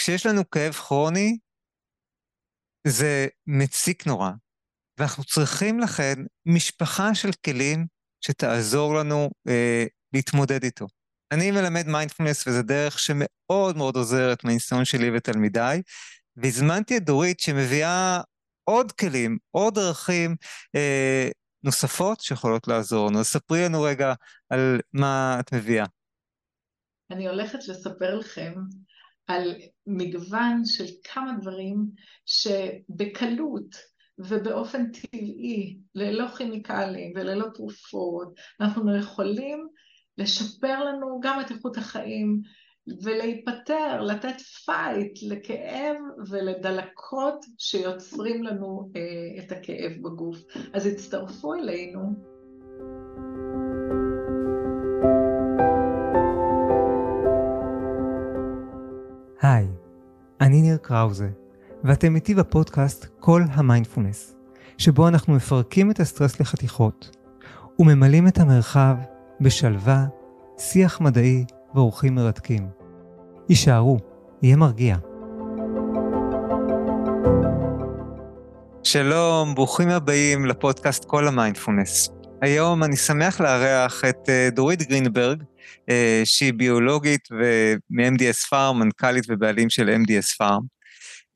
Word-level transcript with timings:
כשיש 0.00 0.26
לנו 0.26 0.50
כאב 0.50 0.72
כרוני, 0.72 1.38
זה 2.86 3.26
מציק 3.46 4.06
נורא, 4.06 4.30
ואנחנו 4.98 5.24
צריכים 5.24 5.80
לכן 5.80 6.14
משפחה 6.46 7.14
של 7.14 7.28
כלים 7.44 7.86
שתעזור 8.24 8.94
לנו 8.94 9.30
אה, 9.48 9.84
להתמודד 10.12 10.64
איתו. 10.64 10.86
אני 11.32 11.50
מלמד 11.50 11.86
מיינדפלנס 11.86 12.46
וזו 12.46 12.62
דרך 12.62 12.98
שמאוד 12.98 13.76
מאוד 13.76 13.96
עוזרת 13.96 14.44
מהניסיון 14.44 14.84
שלי 14.84 15.16
ותלמידיי, 15.16 15.82
והזמנתי 16.36 16.96
את 16.96 17.04
דורית 17.04 17.40
שמביאה 17.40 18.20
עוד 18.64 18.92
כלים, 18.92 19.38
עוד 19.50 19.74
דרכים 19.74 20.36
אה, 20.74 21.28
נוספות 21.62 22.20
שיכולות 22.20 22.68
לעזור 22.68 23.08
לנו. 23.10 23.24
ספרי 23.24 23.64
לנו 23.64 23.82
רגע 23.82 24.14
על 24.50 24.80
מה 24.92 25.36
את 25.40 25.52
מביאה. 25.52 25.86
אני 27.10 27.28
הולכת 27.28 27.68
לספר 27.68 28.14
לכם 28.14 28.54
על 29.30 29.54
מגוון 29.86 30.64
של 30.64 30.84
כמה 31.04 31.32
דברים 31.40 31.86
שבקלות 32.26 33.76
ובאופן 34.18 34.90
טבעי, 34.92 35.78
ללא 35.94 36.28
כימיקלים 36.28 37.12
וללא 37.14 37.46
תרופות, 37.54 38.34
אנחנו 38.60 38.96
יכולים 38.96 39.68
לשפר 40.18 40.84
לנו 40.84 41.20
גם 41.22 41.40
את 41.40 41.50
איכות 41.50 41.76
החיים 41.76 42.40
ולהיפטר, 43.02 44.00
לתת 44.02 44.40
fight 44.40 45.18
לכאב 45.22 45.96
ולדלקות 46.28 47.44
שיוצרים 47.58 48.42
לנו 48.42 48.90
אה, 48.96 49.44
את 49.44 49.52
הכאב 49.52 49.92
בגוף. 50.02 50.38
אז 50.74 50.86
הצטרפו 50.86 51.54
אלינו. 51.54 52.29
קראוזה, 60.82 61.28
ואתם 61.84 62.14
איתי 62.14 62.34
בפודקאסט 62.34 63.06
כל 63.20 63.42
המיינדפולנס, 63.52 64.34
שבו 64.78 65.08
אנחנו 65.08 65.34
מפרקים 65.34 65.90
את 65.90 66.00
הסטרס 66.00 66.40
לחתיכות, 66.40 67.16
וממלאים 67.78 68.28
את 68.28 68.38
המרחב 68.38 68.96
בשלווה, 69.40 70.06
שיח 70.58 71.00
מדעי 71.00 71.44
ואורחים 71.74 72.14
מרתקים. 72.14 72.68
הישארו, 73.48 73.98
יהיה 74.42 74.56
מרגיע. 74.56 74.96
שלום, 78.82 79.54
ברוכים 79.54 79.88
הבאים 79.88 80.46
לפודקאסט 80.46 81.04
כל 81.04 81.28
המיינדפולנס. 81.28 82.08
היום 82.42 82.84
אני 82.84 82.96
שמח 82.96 83.40
לארח 83.40 84.04
את 84.04 84.28
אה, 84.28 84.48
דורית 84.52 84.82
גרינברג, 84.82 85.42
אה, 85.90 86.22
שהיא 86.24 86.52
ביולוגית 86.52 87.28
מ-MDS 87.90 88.48
פארם, 88.50 88.78
מנכ"לית 88.78 89.24
ובעלים 89.28 89.70
של 89.70 89.88
MDS 89.88 90.36
פארם. 90.38 90.62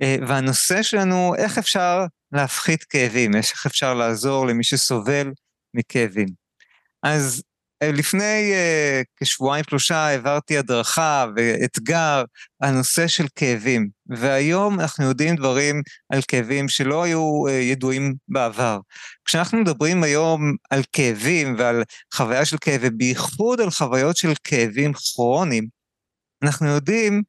אה, 0.02 0.16
והנושא 0.28 0.82
שלנו, 0.82 1.34
איך 1.38 1.58
אפשר 1.58 2.04
להפחית 2.32 2.84
כאבים, 2.84 3.36
איך 3.36 3.66
אפשר 3.66 3.94
לעזור 3.94 4.46
למי 4.46 4.64
שסובל 4.64 5.32
מכאבים. 5.74 6.28
אז 7.02 7.42
לפני 7.82 8.52
uh, 8.52 9.04
כשבועיים 9.20 9.64
שלושה 9.68 9.96
העברתי 9.96 10.58
הדרכה 10.58 11.26
ואתגר 11.36 12.24
על 12.60 12.70
נושא 12.70 13.06
של 13.06 13.26
כאבים, 13.34 13.88
והיום 14.06 14.80
אנחנו 14.80 15.04
יודעים 15.04 15.36
דברים 15.36 15.82
על 16.12 16.20
כאבים 16.28 16.68
שלא 16.68 17.02
היו 17.02 17.42
uh, 17.46 17.50
ידועים 17.50 18.14
בעבר. 18.28 18.78
כשאנחנו 19.24 19.58
מדברים 19.58 20.02
היום 20.02 20.54
על 20.70 20.82
כאבים 20.92 21.54
ועל 21.58 21.82
חוויה 22.14 22.44
של 22.44 22.56
כאב, 22.60 22.80
ובייחוד 22.82 23.60
על 23.60 23.70
חוויות 23.70 24.16
של 24.16 24.32
כאבים 24.44 24.92
כרוניים, 24.92 25.66
אנחנו 26.42 26.66
יודעים 26.68 27.22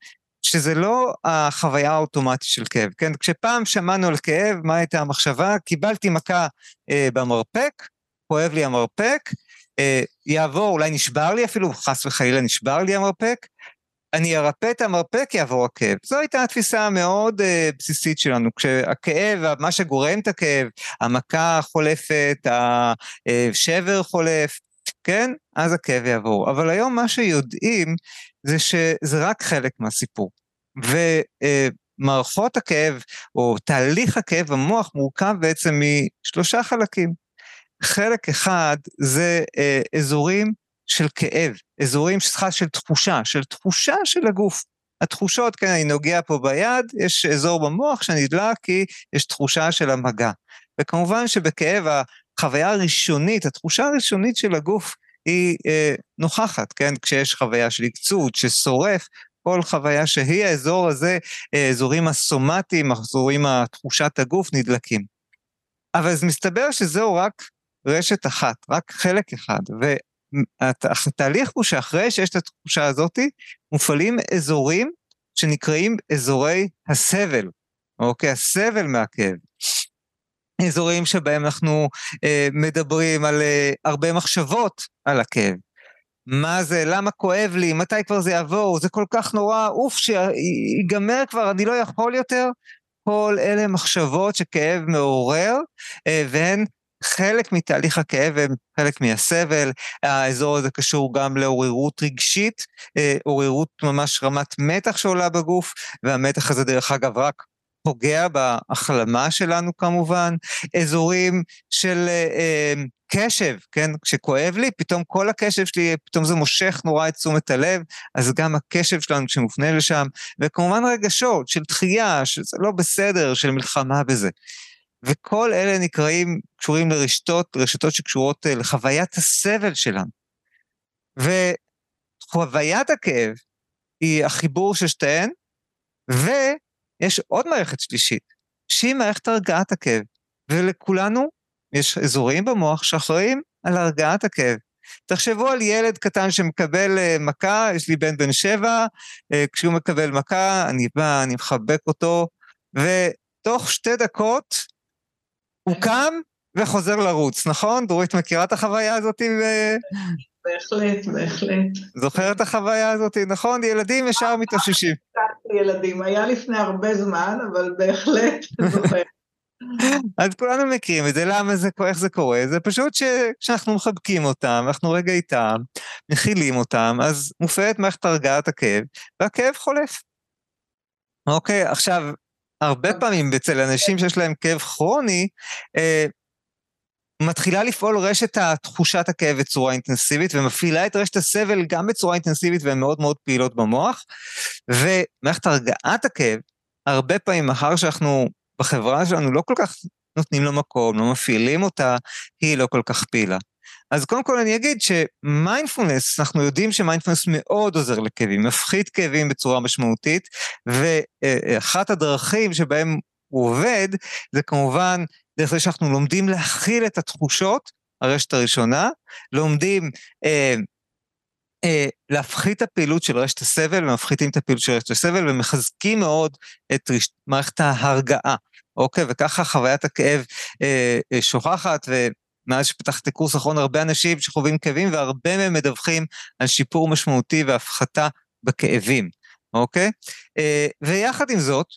שזה 0.46 0.76
לא 0.76 1.14
החוויה 1.24 1.92
האוטומטית 1.92 2.50
של 2.50 2.64
כאב, 2.70 2.92
כן? 2.98 3.12
כשפעם 3.20 3.66
שמענו 3.66 4.08
על 4.08 4.18
כאב, 4.18 4.58
מה 4.64 4.76
הייתה 4.76 5.02
המחשבה? 5.02 5.60
קיבלתי 5.60 6.10
מכה 6.10 6.48
אה, 6.90 7.10
במרפק, 7.14 7.88
כואב 8.28 8.54
לי 8.54 8.66
המרפק, 8.66 9.20
אה, 9.30 9.34
יעבור, 10.26 10.70
אולי 10.70 10.92
נשבר 10.92 11.34
לי 11.34 11.46
אפילו, 11.46 11.74
חס 11.74 12.06
וחלילה 12.06 12.42
נשבר 12.42 12.78
לי 12.78 12.96
המרפק, 12.96 13.46
אני 14.16 14.38
ארפא 14.38 14.72
את 14.72 14.82
המרפק, 14.82 15.30
יעבור 15.34 15.66
הכאב. 15.66 15.98
זו 16.06 16.20
הייתה 16.20 16.44
התפיסה 16.44 16.86
המאוד 16.86 17.42
uh, 17.42 17.76
בסיסית 17.80 18.20
שלנו, 18.20 18.50
כשהכאב, 18.56 19.56
מה 19.60 19.72
שגורם 19.72 20.20
את 20.20 20.28
הכאב, 20.28 20.68
המכה 21.02 21.60
חולפת, 21.64 22.38
השבר 23.50 24.04
חולף, 24.04 24.60
כן? 25.04 25.32
אז 25.56 25.74
הכאב 25.74 26.06
יעבור. 26.06 26.52
אבל 26.52 26.70
היום 26.70 26.96
מה 26.96 27.08
שיודעים 27.08 27.96
זה 28.44 28.60
שזה 28.60 29.28
רק 29.30 29.44
חלק 29.44 29.72
מהסיפור. 29.80 30.32
ומערכות 32.00 32.58
הכאב, 32.58 33.04
או 33.36 33.56
תהליך 33.64 34.18
הכאב 34.18 34.48
במוח 34.48 34.92
מורכב 34.96 35.36
בעצם 35.40 35.82
משלושה 36.26 36.64
חלקים. 36.64 37.25
חלק 37.84 38.30
אחד 38.30 38.78
זה 39.00 39.44
אה, 39.58 39.82
אזורים 39.96 40.54
של 40.86 41.08
כאב, 41.16 41.54
אזורים, 41.82 42.20
סליחה, 42.20 42.52
של 42.52 42.66
תחושה, 42.66 43.22
של 43.24 43.44
תחושה 43.44 43.96
של 44.04 44.28
הגוף. 44.28 44.64
התחושות, 45.02 45.56
כן, 45.56 45.68
אני 45.68 45.84
נוגע 45.84 46.22
פה 46.22 46.40
ביד, 46.44 46.86
יש 47.00 47.26
אזור 47.26 47.66
במוח 47.66 48.02
שנדלק 48.04 48.58
כי 48.64 48.86
יש 49.14 49.26
תחושה 49.26 49.72
של 49.72 49.90
המגע. 49.90 50.32
וכמובן 50.82 51.28
שבכאב 51.28 52.04
החוויה 52.38 52.72
הראשונית, 52.72 53.46
התחושה 53.46 53.88
הראשונית 53.88 54.36
של 54.36 54.56
הגוף 54.56 54.96
היא 55.26 55.58
אה, 55.68 55.96
נוכחת, 56.18 56.74
כן? 56.74 56.94
כשיש 57.02 57.36
חוויה 57.36 57.72
של 57.72 57.84
עקצות, 57.84 58.36
ששורף, 58.36 59.08
כל 59.44 59.62
חוויה 59.62 60.08
שהיא, 60.08 60.46
האזור 60.46 60.88
הזה, 60.88 61.18
אה, 61.54 61.70
אזורים 61.70 62.08
הסומטיים, 62.08 62.92
אזורים 62.92 63.46
התחושת 63.46 64.20
הגוף 64.20 64.50
נדלקים. 64.54 65.04
אבל 65.96 66.16
זה 66.16 66.26
מסתבר 66.26 66.72
שזהו 66.72 67.16
רק 67.16 67.34
רשת 67.88 68.26
אחת, 68.26 68.56
רק 68.70 68.92
חלק 68.92 69.34
אחד. 69.34 69.60
והתהליך 70.62 71.52
הוא 71.54 71.64
שאחרי 71.64 72.12
שיש 72.12 72.30
את 72.30 72.36
התחושה 72.36 72.86
הזאת, 72.86 73.20
מופעלים 73.72 74.18
אזורים 74.34 74.92
שנקראים 75.36 75.98
אזורי 76.12 76.68
הסבל, 76.88 77.48
אוקיי? 78.00 78.30
הסבל 78.30 78.88
מהכאב. 78.88 79.36
אזורים 80.68 81.06
שבהם 81.06 81.46
אנחנו 81.46 81.90
אה, 82.24 82.48
מדברים 82.54 83.26
על 83.26 83.42
אה, 83.42 83.72
הרבה 83.86 84.14
מחשבות 84.14 84.82
על 85.06 85.20
הכאב. 85.20 85.56
מה 86.28 86.64
זה, 86.64 86.84
למה 86.86 87.12
כואב 87.12 87.56
לי, 87.56 87.74
מתי 87.74 88.04
כבר 88.08 88.22
זה 88.22 88.32
יעבור, 88.32 88.80
זה 88.80 88.90
כל 88.90 89.06
כך 89.10 89.34
נורא, 89.34 89.68
אוף, 89.68 89.98
שיגמר 89.98 91.24
כבר, 91.30 91.52
אני 91.52 91.66
לא 91.66 91.72
יכול 91.72 92.16
יותר. 92.16 92.50
כל 93.04 93.38
אלה 93.40 93.68
מחשבות 93.68 94.36
שכאב 94.36 94.82
מעורר, 94.88 95.58
אה, 96.08 96.26
והן 96.30 96.66
חלק 97.06 97.52
מתהליך 97.52 97.98
הכאב 97.98 98.38
הם 98.38 98.56
חלק 98.80 99.02
מהסבל, 99.02 99.72
האזור 100.04 100.58
הזה 100.58 100.72
קשור 100.72 101.14
גם 101.14 101.38
לעוררות 101.38 102.04
רגשית, 102.04 102.66
אה, 102.98 103.18
עוררות 103.24 103.70
ממש 103.84 104.24
רמת 104.24 104.56
מתח 104.60 104.98
שעולה 104.98 105.30
בגוף, 105.30 105.74
והמתח 106.04 106.52
הזה 106.52 106.64
דרך 106.64 106.92
אגב 106.92 107.18
רק 107.18 107.44
פוגע 107.84 108.28
בהחלמה 108.28 109.32
שלנו 109.32 109.78
כמובן, 109.78 110.36
אזורים 110.78 111.44
של 111.70 112.06
אה, 112.08 112.28
אה, 112.32 112.74
קשב, 113.08 113.58
כן? 113.72 113.92
כשכואב 114.02 114.58
לי, 114.58 114.72
פתאום 114.78 115.04
כל 115.08 115.30
הקשב 115.30 115.66
שלי, 115.66 115.96
פתאום 116.06 116.26
זה 116.26 116.36
מושך 116.36 116.82
נורא 116.86 117.08
את 117.08 117.14
תשומת 117.14 117.52
הלב, 117.52 117.82
אז 118.16 118.34
גם 118.34 118.56
הקשב 118.56 119.02
שלנו 119.02 119.30
שמופנה 119.30 119.72
לשם, 119.72 120.08
וכמובן 120.40 120.84
רגשות 120.86 121.48
של 121.48 121.62
דחייה, 121.68 122.26
שזה 122.26 122.58
לא 122.60 122.72
בסדר, 122.72 123.34
של 123.34 123.52
מלחמה 123.52 124.04
בזה. 124.04 124.30
וכל 125.06 125.54
אלה 125.54 125.80
נקראים, 125.80 126.40
קשורים 126.58 126.90
לרשתות, 126.90 127.58
רשתות 127.58 127.94
שקשורות 127.94 128.46
אה, 128.46 128.56
לחוויית 128.56 129.14
הסבל 129.14 129.74
שלנו. 129.74 130.10
וחוויית 131.18 132.90
הכאב 132.90 133.34
היא 134.00 134.26
החיבור 134.26 134.76
של 134.76 134.88
שתיהן, 134.88 135.30
ויש 136.12 137.20
עוד 137.28 137.48
מערכת 137.48 137.80
שלישית, 137.80 138.24
שהיא 138.68 138.96
מערכת 138.96 139.28
הרגעת 139.28 139.72
הכאב. 139.72 140.02
ולכולנו 140.52 141.30
יש 141.74 141.98
אזורים 141.98 142.46
במוח 142.46 142.84
שאחראים 142.84 143.42
על 143.64 143.78
הרגעת 143.78 144.24
הכאב. 144.24 144.58
תחשבו 145.06 145.48
על 145.48 145.62
ילד 145.62 145.98
קטן 145.98 146.32
שמקבל 146.32 146.98
אה, 146.98 147.18
מכה, 147.20 147.70
יש 147.76 147.90
לי 147.90 147.96
בן 147.96 148.18
בן 148.18 148.32
שבע, 148.32 148.86
אה, 149.34 149.46
כשהוא 149.54 149.74
מקבל 149.74 150.12
מכה, 150.12 150.70
אני 150.70 150.88
בא, 150.96 151.24
אני 151.24 151.36
מחבק 151.36 151.80
אותו, 151.88 152.28
ותוך 152.74 153.72
שתי 153.72 153.96
דקות 153.96 154.75
הוא 155.70 155.76
קם 155.82 156.14
וחוזר 156.58 156.96
לרוץ, 156.96 157.48
נכון? 157.48 157.88
דורית 157.88 158.16
מכירה 158.16 158.44
את 158.44 158.54
החוויה 158.54 158.96
הזאת? 158.96 159.22
בהחלט, 160.46 161.06
בהחלט. 161.06 161.72
זוכרת 161.98 162.36
את 162.36 162.42
החוויה 162.42 162.92
הזאת, 162.92 163.18
נכון? 163.18 163.64
ילדים 163.64 164.08
ישר 164.08 164.36
מתאוששים. 164.36 164.96
ילדים, 165.60 166.02
היה 166.02 166.28
לפני 166.28 166.58
הרבה 166.58 166.96
זמן, 166.96 167.38
אבל 167.52 167.76
בהחלט 167.78 168.46
זוכרת. 168.72 169.06
אז 170.18 170.30
כולנו 170.40 170.66
מכירים 170.66 171.08
את 171.10 171.14
זה, 171.14 171.26
למה 171.26 171.56
זה, 171.56 171.70
איך 171.88 171.98
זה 171.98 172.10
קורה? 172.10 172.44
זה 172.48 172.60
פשוט 172.60 172.94
שכשאנחנו 172.94 173.76
מחבקים 173.76 174.26
אותם, 174.26 174.66
אנחנו 174.68 174.92
רגע 174.92 175.14
איתם, 175.14 175.56
מכילים 176.12 176.56
אותם, 176.56 176.98
אז 177.04 177.34
מופעלת 177.40 177.80
מערכת 177.80 178.06
הרגעת 178.06 178.48
הכאב, 178.48 178.84
והכאב 179.20 179.54
חולף. 179.56 180.02
אוקיי, 181.28 181.64
עכשיו, 181.64 182.04
הרבה 182.62 182.94
פעמים 182.94 183.32
אצל 183.36 183.60
אנשים 183.60 183.98
שיש 183.98 184.18
להם 184.18 184.34
כאב 184.42 184.60
כרוני, 184.60 185.28
אה, 185.78 186.06
מתחילה 187.22 187.64
לפעול 187.64 187.98
רשת 187.98 188.38
תחושת 188.64 189.10
הכאב 189.10 189.38
בצורה 189.38 189.74
אינטנסיבית, 189.74 190.36
ומפעילה 190.36 190.86
את 190.86 190.96
רשת 190.96 191.16
הסבל 191.16 191.66
גם 191.66 191.88
בצורה 191.88 192.14
אינטנסיבית 192.14 192.64
והן 192.64 192.80
מאוד 192.80 193.02
מאוד 193.02 193.16
פעילות 193.24 193.56
במוח. 193.56 194.04
ומערכת 194.72 195.46
הרגעת 195.46 196.06
הכאב, 196.06 196.40
הרבה 196.86 197.20
פעמים 197.20 197.46
מאחר 197.46 197.76
שאנחנו 197.76 198.30
בחברה 198.62 199.06
שלנו 199.06 199.32
לא 199.32 199.42
כל 199.46 199.54
כך 199.58 199.76
נותנים 200.18 200.44
לו 200.44 200.54
מקום, 200.54 201.00
לא 201.00 201.12
מפעילים 201.12 201.64
אותה, 201.64 201.98
היא 202.42 202.58
לא 202.58 202.68
כל 202.72 202.82
כך 202.86 203.06
פעילה. 203.06 203.38
אז 203.92 204.06
קודם 204.06 204.24
כל 204.24 204.40
אני 204.40 204.56
אגיד 204.56 204.78
שמיינדפולנס, 204.82 206.20
אנחנו 206.20 206.44
יודעים 206.44 206.72
שמיינדפולנס 206.72 207.24
מאוד 207.28 207.76
עוזר 207.76 208.00
לכאבים, 208.00 208.44
מפחית 208.44 208.90
כאבים 208.90 209.30
בצורה 209.30 209.60
משמעותית, 209.60 210.28
ואחת 210.66 211.90
הדרכים 211.90 212.54
שבהם 212.54 213.00
הוא 213.28 213.50
עובד, 213.50 213.88
זה 214.32 214.42
כמובן 214.42 215.04
דרך 215.40 215.50
זה 215.50 215.60
שאנחנו 215.60 215.90
לומדים 215.90 216.30
להכיל 216.30 216.86
את 216.86 216.98
התחושות, 216.98 217.72
הרשת 218.02 218.34
הראשונה, 218.34 218.90
לומדים 219.32 219.92
אה, 220.26 220.56
אה, 221.64 221.88
להפחית 222.10 222.58
את 222.58 222.62
הפעילות 222.62 223.04
של 223.04 223.18
רשת 223.18 223.42
הסבל, 223.42 223.90
ומפחיתים 223.90 224.30
את 224.30 224.38
הפעילות 224.38 224.62
של 224.62 224.72
רשת 224.72 224.92
הסבל, 224.92 225.30
ומחזקים 225.30 226.00
מאוד 226.00 226.38
את 226.76 226.92
רש... 226.92 227.10
מערכת 227.28 227.60
ההרגעה, 227.60 228.36
אוקיי? 228.78 229.06
וככה 229.08 229.44
חוויית 229.44 229.86
הכאב 229.86 230.26
אה, 230.62 231.00
אה, 231.14 231.22
שוכחת, 231.22 231.90
ומאז 232.48 232.66
שפתחתי 232.66 233.12
קורס 233.12 233.36
אחרון, 233.36 233.58
הרבה 233.58 233.82
אנשים 233.82 234.20
שחווים 234.20 234.58
כאבים, 234.58 234.94
והרבה 234.94 235.38
מהם 235.38 235.54
מדווחים 235.54 236.06
על 236.40 236.48
שיפור 236.48 236.88
משמעותי 236.88 237.44
והפחתה 237.44 238.08
בכאבים, 238.44 239.10
אוקיי? 239.54 239.92
אה, 240.38 240.68
ויחד 240.82 241.30
עם 241.30 241.40
זאת, 241.40 241.68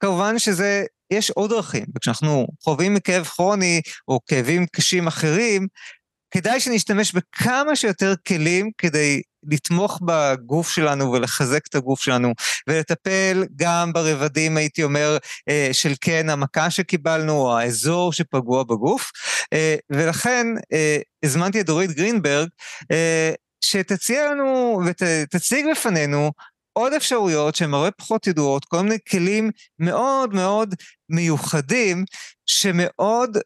כמובן 0.00 0.38
שזה 0.38 0.84
יש 1.10 1.30
עוד 1.30 1.50
דרכים, 1.50 1.84
וכשאנחנו 1.96 2.46
חווים 2.62 2.94
מכאב 2.94 3.24
כרוני 3.24 3.80
או 4.08 4.20
כאבים 4.26 4.66
קשים 4.66 5.06
אחרים, 5.06 5.66
כדאי 6.30 6.60
שנשתמש 6.60 7.14
בכמה 7.14 7.76
שיותר 7.76 8.14
כלים 8.28 8.70
כדי 8.78 9.22
לתמוך 9.50 10.00
בגוף 10.04 10.70
שלנו 10.70 11.12
ולחזק 11.12 11.66
את 11.66 11.74
הגוף 11.74 12.00
שלנו, 12.00 12.32
ולטפל 12.66 13.44
גם 13.56 13.92
ברבדים, 13.92 14.56
הייתי 14.56 14.82
אומר, 14.82 15.16
אה, 15.48 15.68
של 15.72 15.92
כן 16.00 16.30
המכה 16.30 16.70
שקיבלנו, 16.70 17.32
או 17.32 17.58
האזור 17.58 18.12
שפגוע 18.12 18.62
בגוף. 18.62 19.10
אה, 19.52 19.76
ולכן 19.90 20.46
אה, 20.72 20.98
הזמנתי 21.24 21.60
את 21.60 21.66
דורית 21.66 21.90
גרינברג, 21.90 22.48
שתציע 23.60 24.30
לנו 24.30 24.80
ותציג 24.86 25.66
בפנינו 25.70 26.32
עוד 26.72 26.92
אפשרויות 26.92 27.54
שהן 27.54 27.74
הרבה 27.74 27.90
פחות 27.90 28.26
ידועות, 28.26 28.64
כל 28.64 28.80
מיני 28.80 28.98
כלים 29.10 29.50
מאוד 29.78 30.34
מאוד 30.34 30.74
מיוחדים, 31.08 32.04
שמאוד 32.46 33.38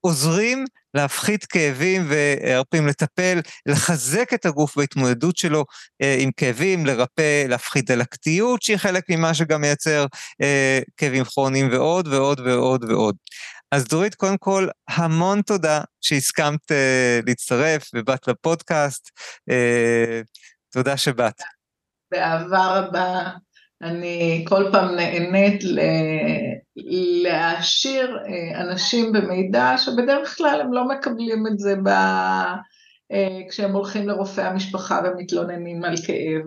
עוזרים 0.00 0.64
להפחית 0.94 1.44
כאבים 1.44 2.06
והרפים, 2.08 2.86
לטפל, 2.86 3.40
לחזק 3.66 4.34
את 4.34 4.46
הגוף 4.46 4.76
בהתמודדות 4.76 5.36
שלו 5.36 5.64
אה, 6.02 6.16
עם 6.18 6.30
כאבים, 6.36 6.86
לרפא, 6.86 7.46
להפחית 7.46 7.90
דלקתיות, 7.90 8.62
שהיא 8.62 8.76
חלק 8.76 9.04
ממה 9.10 9.34
שגם 9.34 9.60
מייצר 9.60 10.06
אה, 10.42 10.80
כאבים 10.96 11.24
כרוניים 11.24 11.68
ועוד 11.72 12.08
ועוד 12.08 12.40
ועוד 12.40 12.84
ועוד. 12.84 13.16
אז 13.72 13.84
דורית, 13.84 14.14
קודם 14.14 14.38
כל, 14.38 14.68
המון 14.88 15.42
תודה 15.42 15.80
שהסכמת 16.00 16.72
אה, 16.72 17.20
להצטרף 17.26 17.90
ובאת 17.94 18.28
לפודקאסט. 18.28 19.10
אה, 19.50 20.20
תודה 20.72 20.96
שבאת. 20.96 21.42
באהבה 22.10 22.78
רבה. 22.78 23.30
אני 23.82 24.44
כל 24.48 24.64
פעם 24.72 24.94
נהנית 24.94 25.64
להעשיר 27.22 28.18
אה, 28.26 28.60
אנשים 28.60 29.12
במידע 29.12 29.78
שבדרך 29.78 30.36
כלל 30.36 30.60
הם 30.60 30.72
לא 30.72 30.88
מקבלים 30.88 31.46
את 31.46 31.58
זה 31.58 31.76
ב... 31.76 31.88
אה, 33.12 33.40
כשהם 33.48 33.72
הולכים 33.72 34.08
לרופא 34.08 34.40
המשפחה 34.40 35.00
ומתלוננים 35.04 35.84
על 35.84 35.94
כאב. 36.06 36.42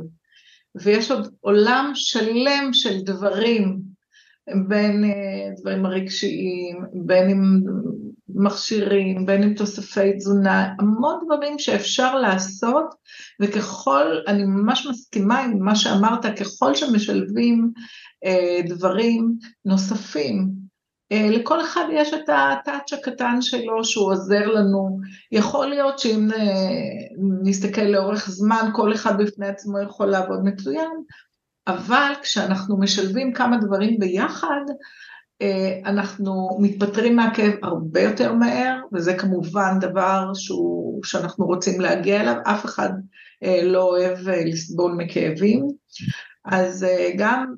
ויש 0.76 1.12
עוד 1.12 1.34
עולם 1.42 1.92
שלם 1.96 2.70
של 2.74 3.02
דברים, 3.02 3.80
בין 4.68 5.04
אה, 5.04 5.50
דברים 5.62 5.86
הרגשיים, 5.86 6.86
בין 7.06 7.30
אם 7.30 7.42
מכשירים, 8.36 9.26
בין 9.26 9.44
אם 9.44 9.54
תוספי 9.54 10.18
תזונה, 10.18 10.74
המון 10.80 11.20
דברים 11.26 11.60
שאפשר 11.60 12.16
לעשות, 12.16 12.86
וככל, 13.42 14.18
אני 14.28 14.44
ממש 14.44 14.88
מסכימה 14.90 15.40
עם 15.40 15.64
מה 15.64 15.76
שאמרת, 15.76 16.26
ככל 16.40 16.76
שמשלבים 16.76 17.72
אה, 18.26 18.62
דברים 18.68 19.36
נוספים, 19.66 20.64
אה, 21.12 21.30
לכל 21.30 21.62
אחד 21.62 21.86
יש 21.92 22.14
את 22.14 22.30
הטאץ' 22.30 22.94
הקטן 22.94 23.42
שלו 23.42 23.86
שהוא 23.86 24.12
עוזר 24.12 24.48
לנו. 24.48 25.00
יכול 25.32 25.68
להיות 25.68 26.00
שאם 26.00 26.28
אה, 26.32 26.40
נסתכל 27.44 27.82
לאורך 27.82 28.30
זמן, 28.30 28.70
כל 28.74 28.94
אחד 28.94 29.18
בפני 29.18 29.48
עצמו 29.48 29.82
יכול 29.82 30.08
לעבוד 30.08 30.44
מצוין, 30.44 30.92
אבל 31.68 32.14
כשאנחנו 32.22 32.80
משלבים 32.80 33.34
כמה 33.34 33.58
דברים 33.58 34.00
ביחד, 34.00 34.62
אנחנו 35.86 36.58
מתפטרים 36.60 37.16
מהכאב 37.16 37.54
הרבה 37.64 38.02
יותר 38.02 38.34
מהר, 38.34 38.76
וזה 38.94 39.14
כמובן 39.14 39.80
דבר 39.82 40.32
שהוא, 40.34 41.04
שאנחנו 41.04 41.46
רוצים 41.46 41.82
להגיע 41.82 42.22
אליו, 42.22 42.36
אף 42.44 42.66
אחד 42.66 42.90
אה, 43.44 43.64
לא 43.64 43.84
אוהב 43.84 44.30
אה, 44.30 44.46
לסבול 44.46 44.96
מכאבים, 44.98 45.68
אז 46.46 46.86
גם 47.18 47.54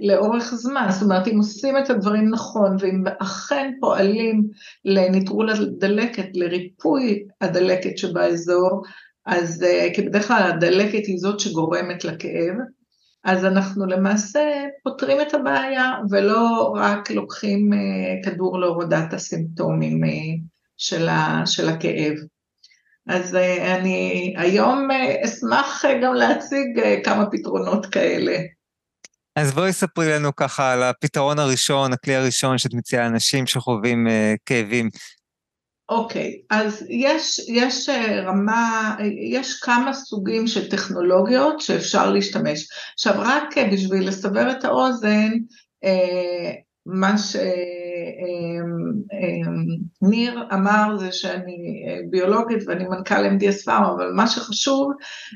לאורך 0.00 0.54
זמן, 0.54 0.86
זאת 0.90 1.02
אומרת 1.02 1.28
אם 1.28 1.38
עושים 1.38 1.78
את 1.78 1.90
הדברים 1.90 2.30
נכון, 2.30 2.76
ואם 2.78 3.04
אכן 3.18 3.70
פועלים 3.80 4.42
לנטרול 4.84 5.50
הדלקת, 5.50 6.26
לריפוי 6.34 7.24
הדלקת 7.40 7.98
שבאזור, 7.98 8.82
אז 9.26 9.64
כי 9.94 10.02
בדרך 10.02 10.28
כלל 10.28 10.42
הדלקת 10.42 11.06
היא 11.06 11.18
זאת 11.18 11.40
שגורמת 11.40 12.04
לכאב, 12.04 12.54
אז 13.24 13.44
אנחנו 13.44 13.86
למעשה 13.86 14.40
פותרים 14.82 15.20
את 15.20 15.34
הבעיה 15.34 15.92
ולא 16.10 16.74
רק 16.76 17.10
לוקחים 17.10 17.72
אה, 17.72 17.78
כדור 18.24 18.60
להורדת 18.60 19.12
הסימפטומים 19.12 20.04
אה, 20.04 20.10
של, 20.76 21.08
ה, 21.08 21.42
של 21.46 21.68
הכאב. 21.68 22.14
אז 23.08 23.34
אה, 23.34 23.76
אני 23.76 24.34
היום 24.36 24.88
אשמח 25.24 25.84
גם 26.02 26.14
להציג 26.14 26.80
כמה 27.04 27.26
פתרונות 27.30 27.86
כאלה. 27.86 28.38
אז 29.36 29.52
בואי 29.54 29.72
ספרי 29.72 30.10
לנו 30.10 30.36
ככה 30.36 30.72
על 30.72 30.82
הפתרון 30.82 31.38
הראשון, 31.38 31.92
הכלי 31.92 32.14
הראשון 32.14 32.58
שאת 32.58 32.74
מציעה 32.74 33.04
לאנשים 33.04 33.46
שחווים 33.46 34.06
כאבים 34.46 34.88
אוקיי, 35.92 36.40
אז 36.50 36.86
יש, 36.88 37.40
יש 37.48 37.88
אה, 37.88 38.20
רמה, 38.20 38.96
יש 39.32 39.60
כמה 39.60 39.92
סוגים 39.92 40.46
של 40.46 40.70
טכנולוגיות 40.70 41.60
שאפשר 41.60 42.10
להשתמש. 42.10 42.68
עכשיו 42.94 43.14
רק 43.18 43.58
אה, 43.58 43.70
בשביל 43.72 44.08
לסבר 44.08 44.50
את 44.50 44.64
האוזן, 44.64 45.30
אה, 45.84 46.52
מה 46.86 47.14
שניר 49.98 50.48
אמר 50.52 50.96
זה 50.98 51.12
שאני 51.12 51.84
ביולוגית 52.10 52.58
ואני 52.66 52.84
מנכ"ל 52.84 53.26
MDS 53.26 53.64
פארם, 53.64 53.84
אבל 53.84 54.12
מה 54.12 54.26
שחשוב 54.26 54.92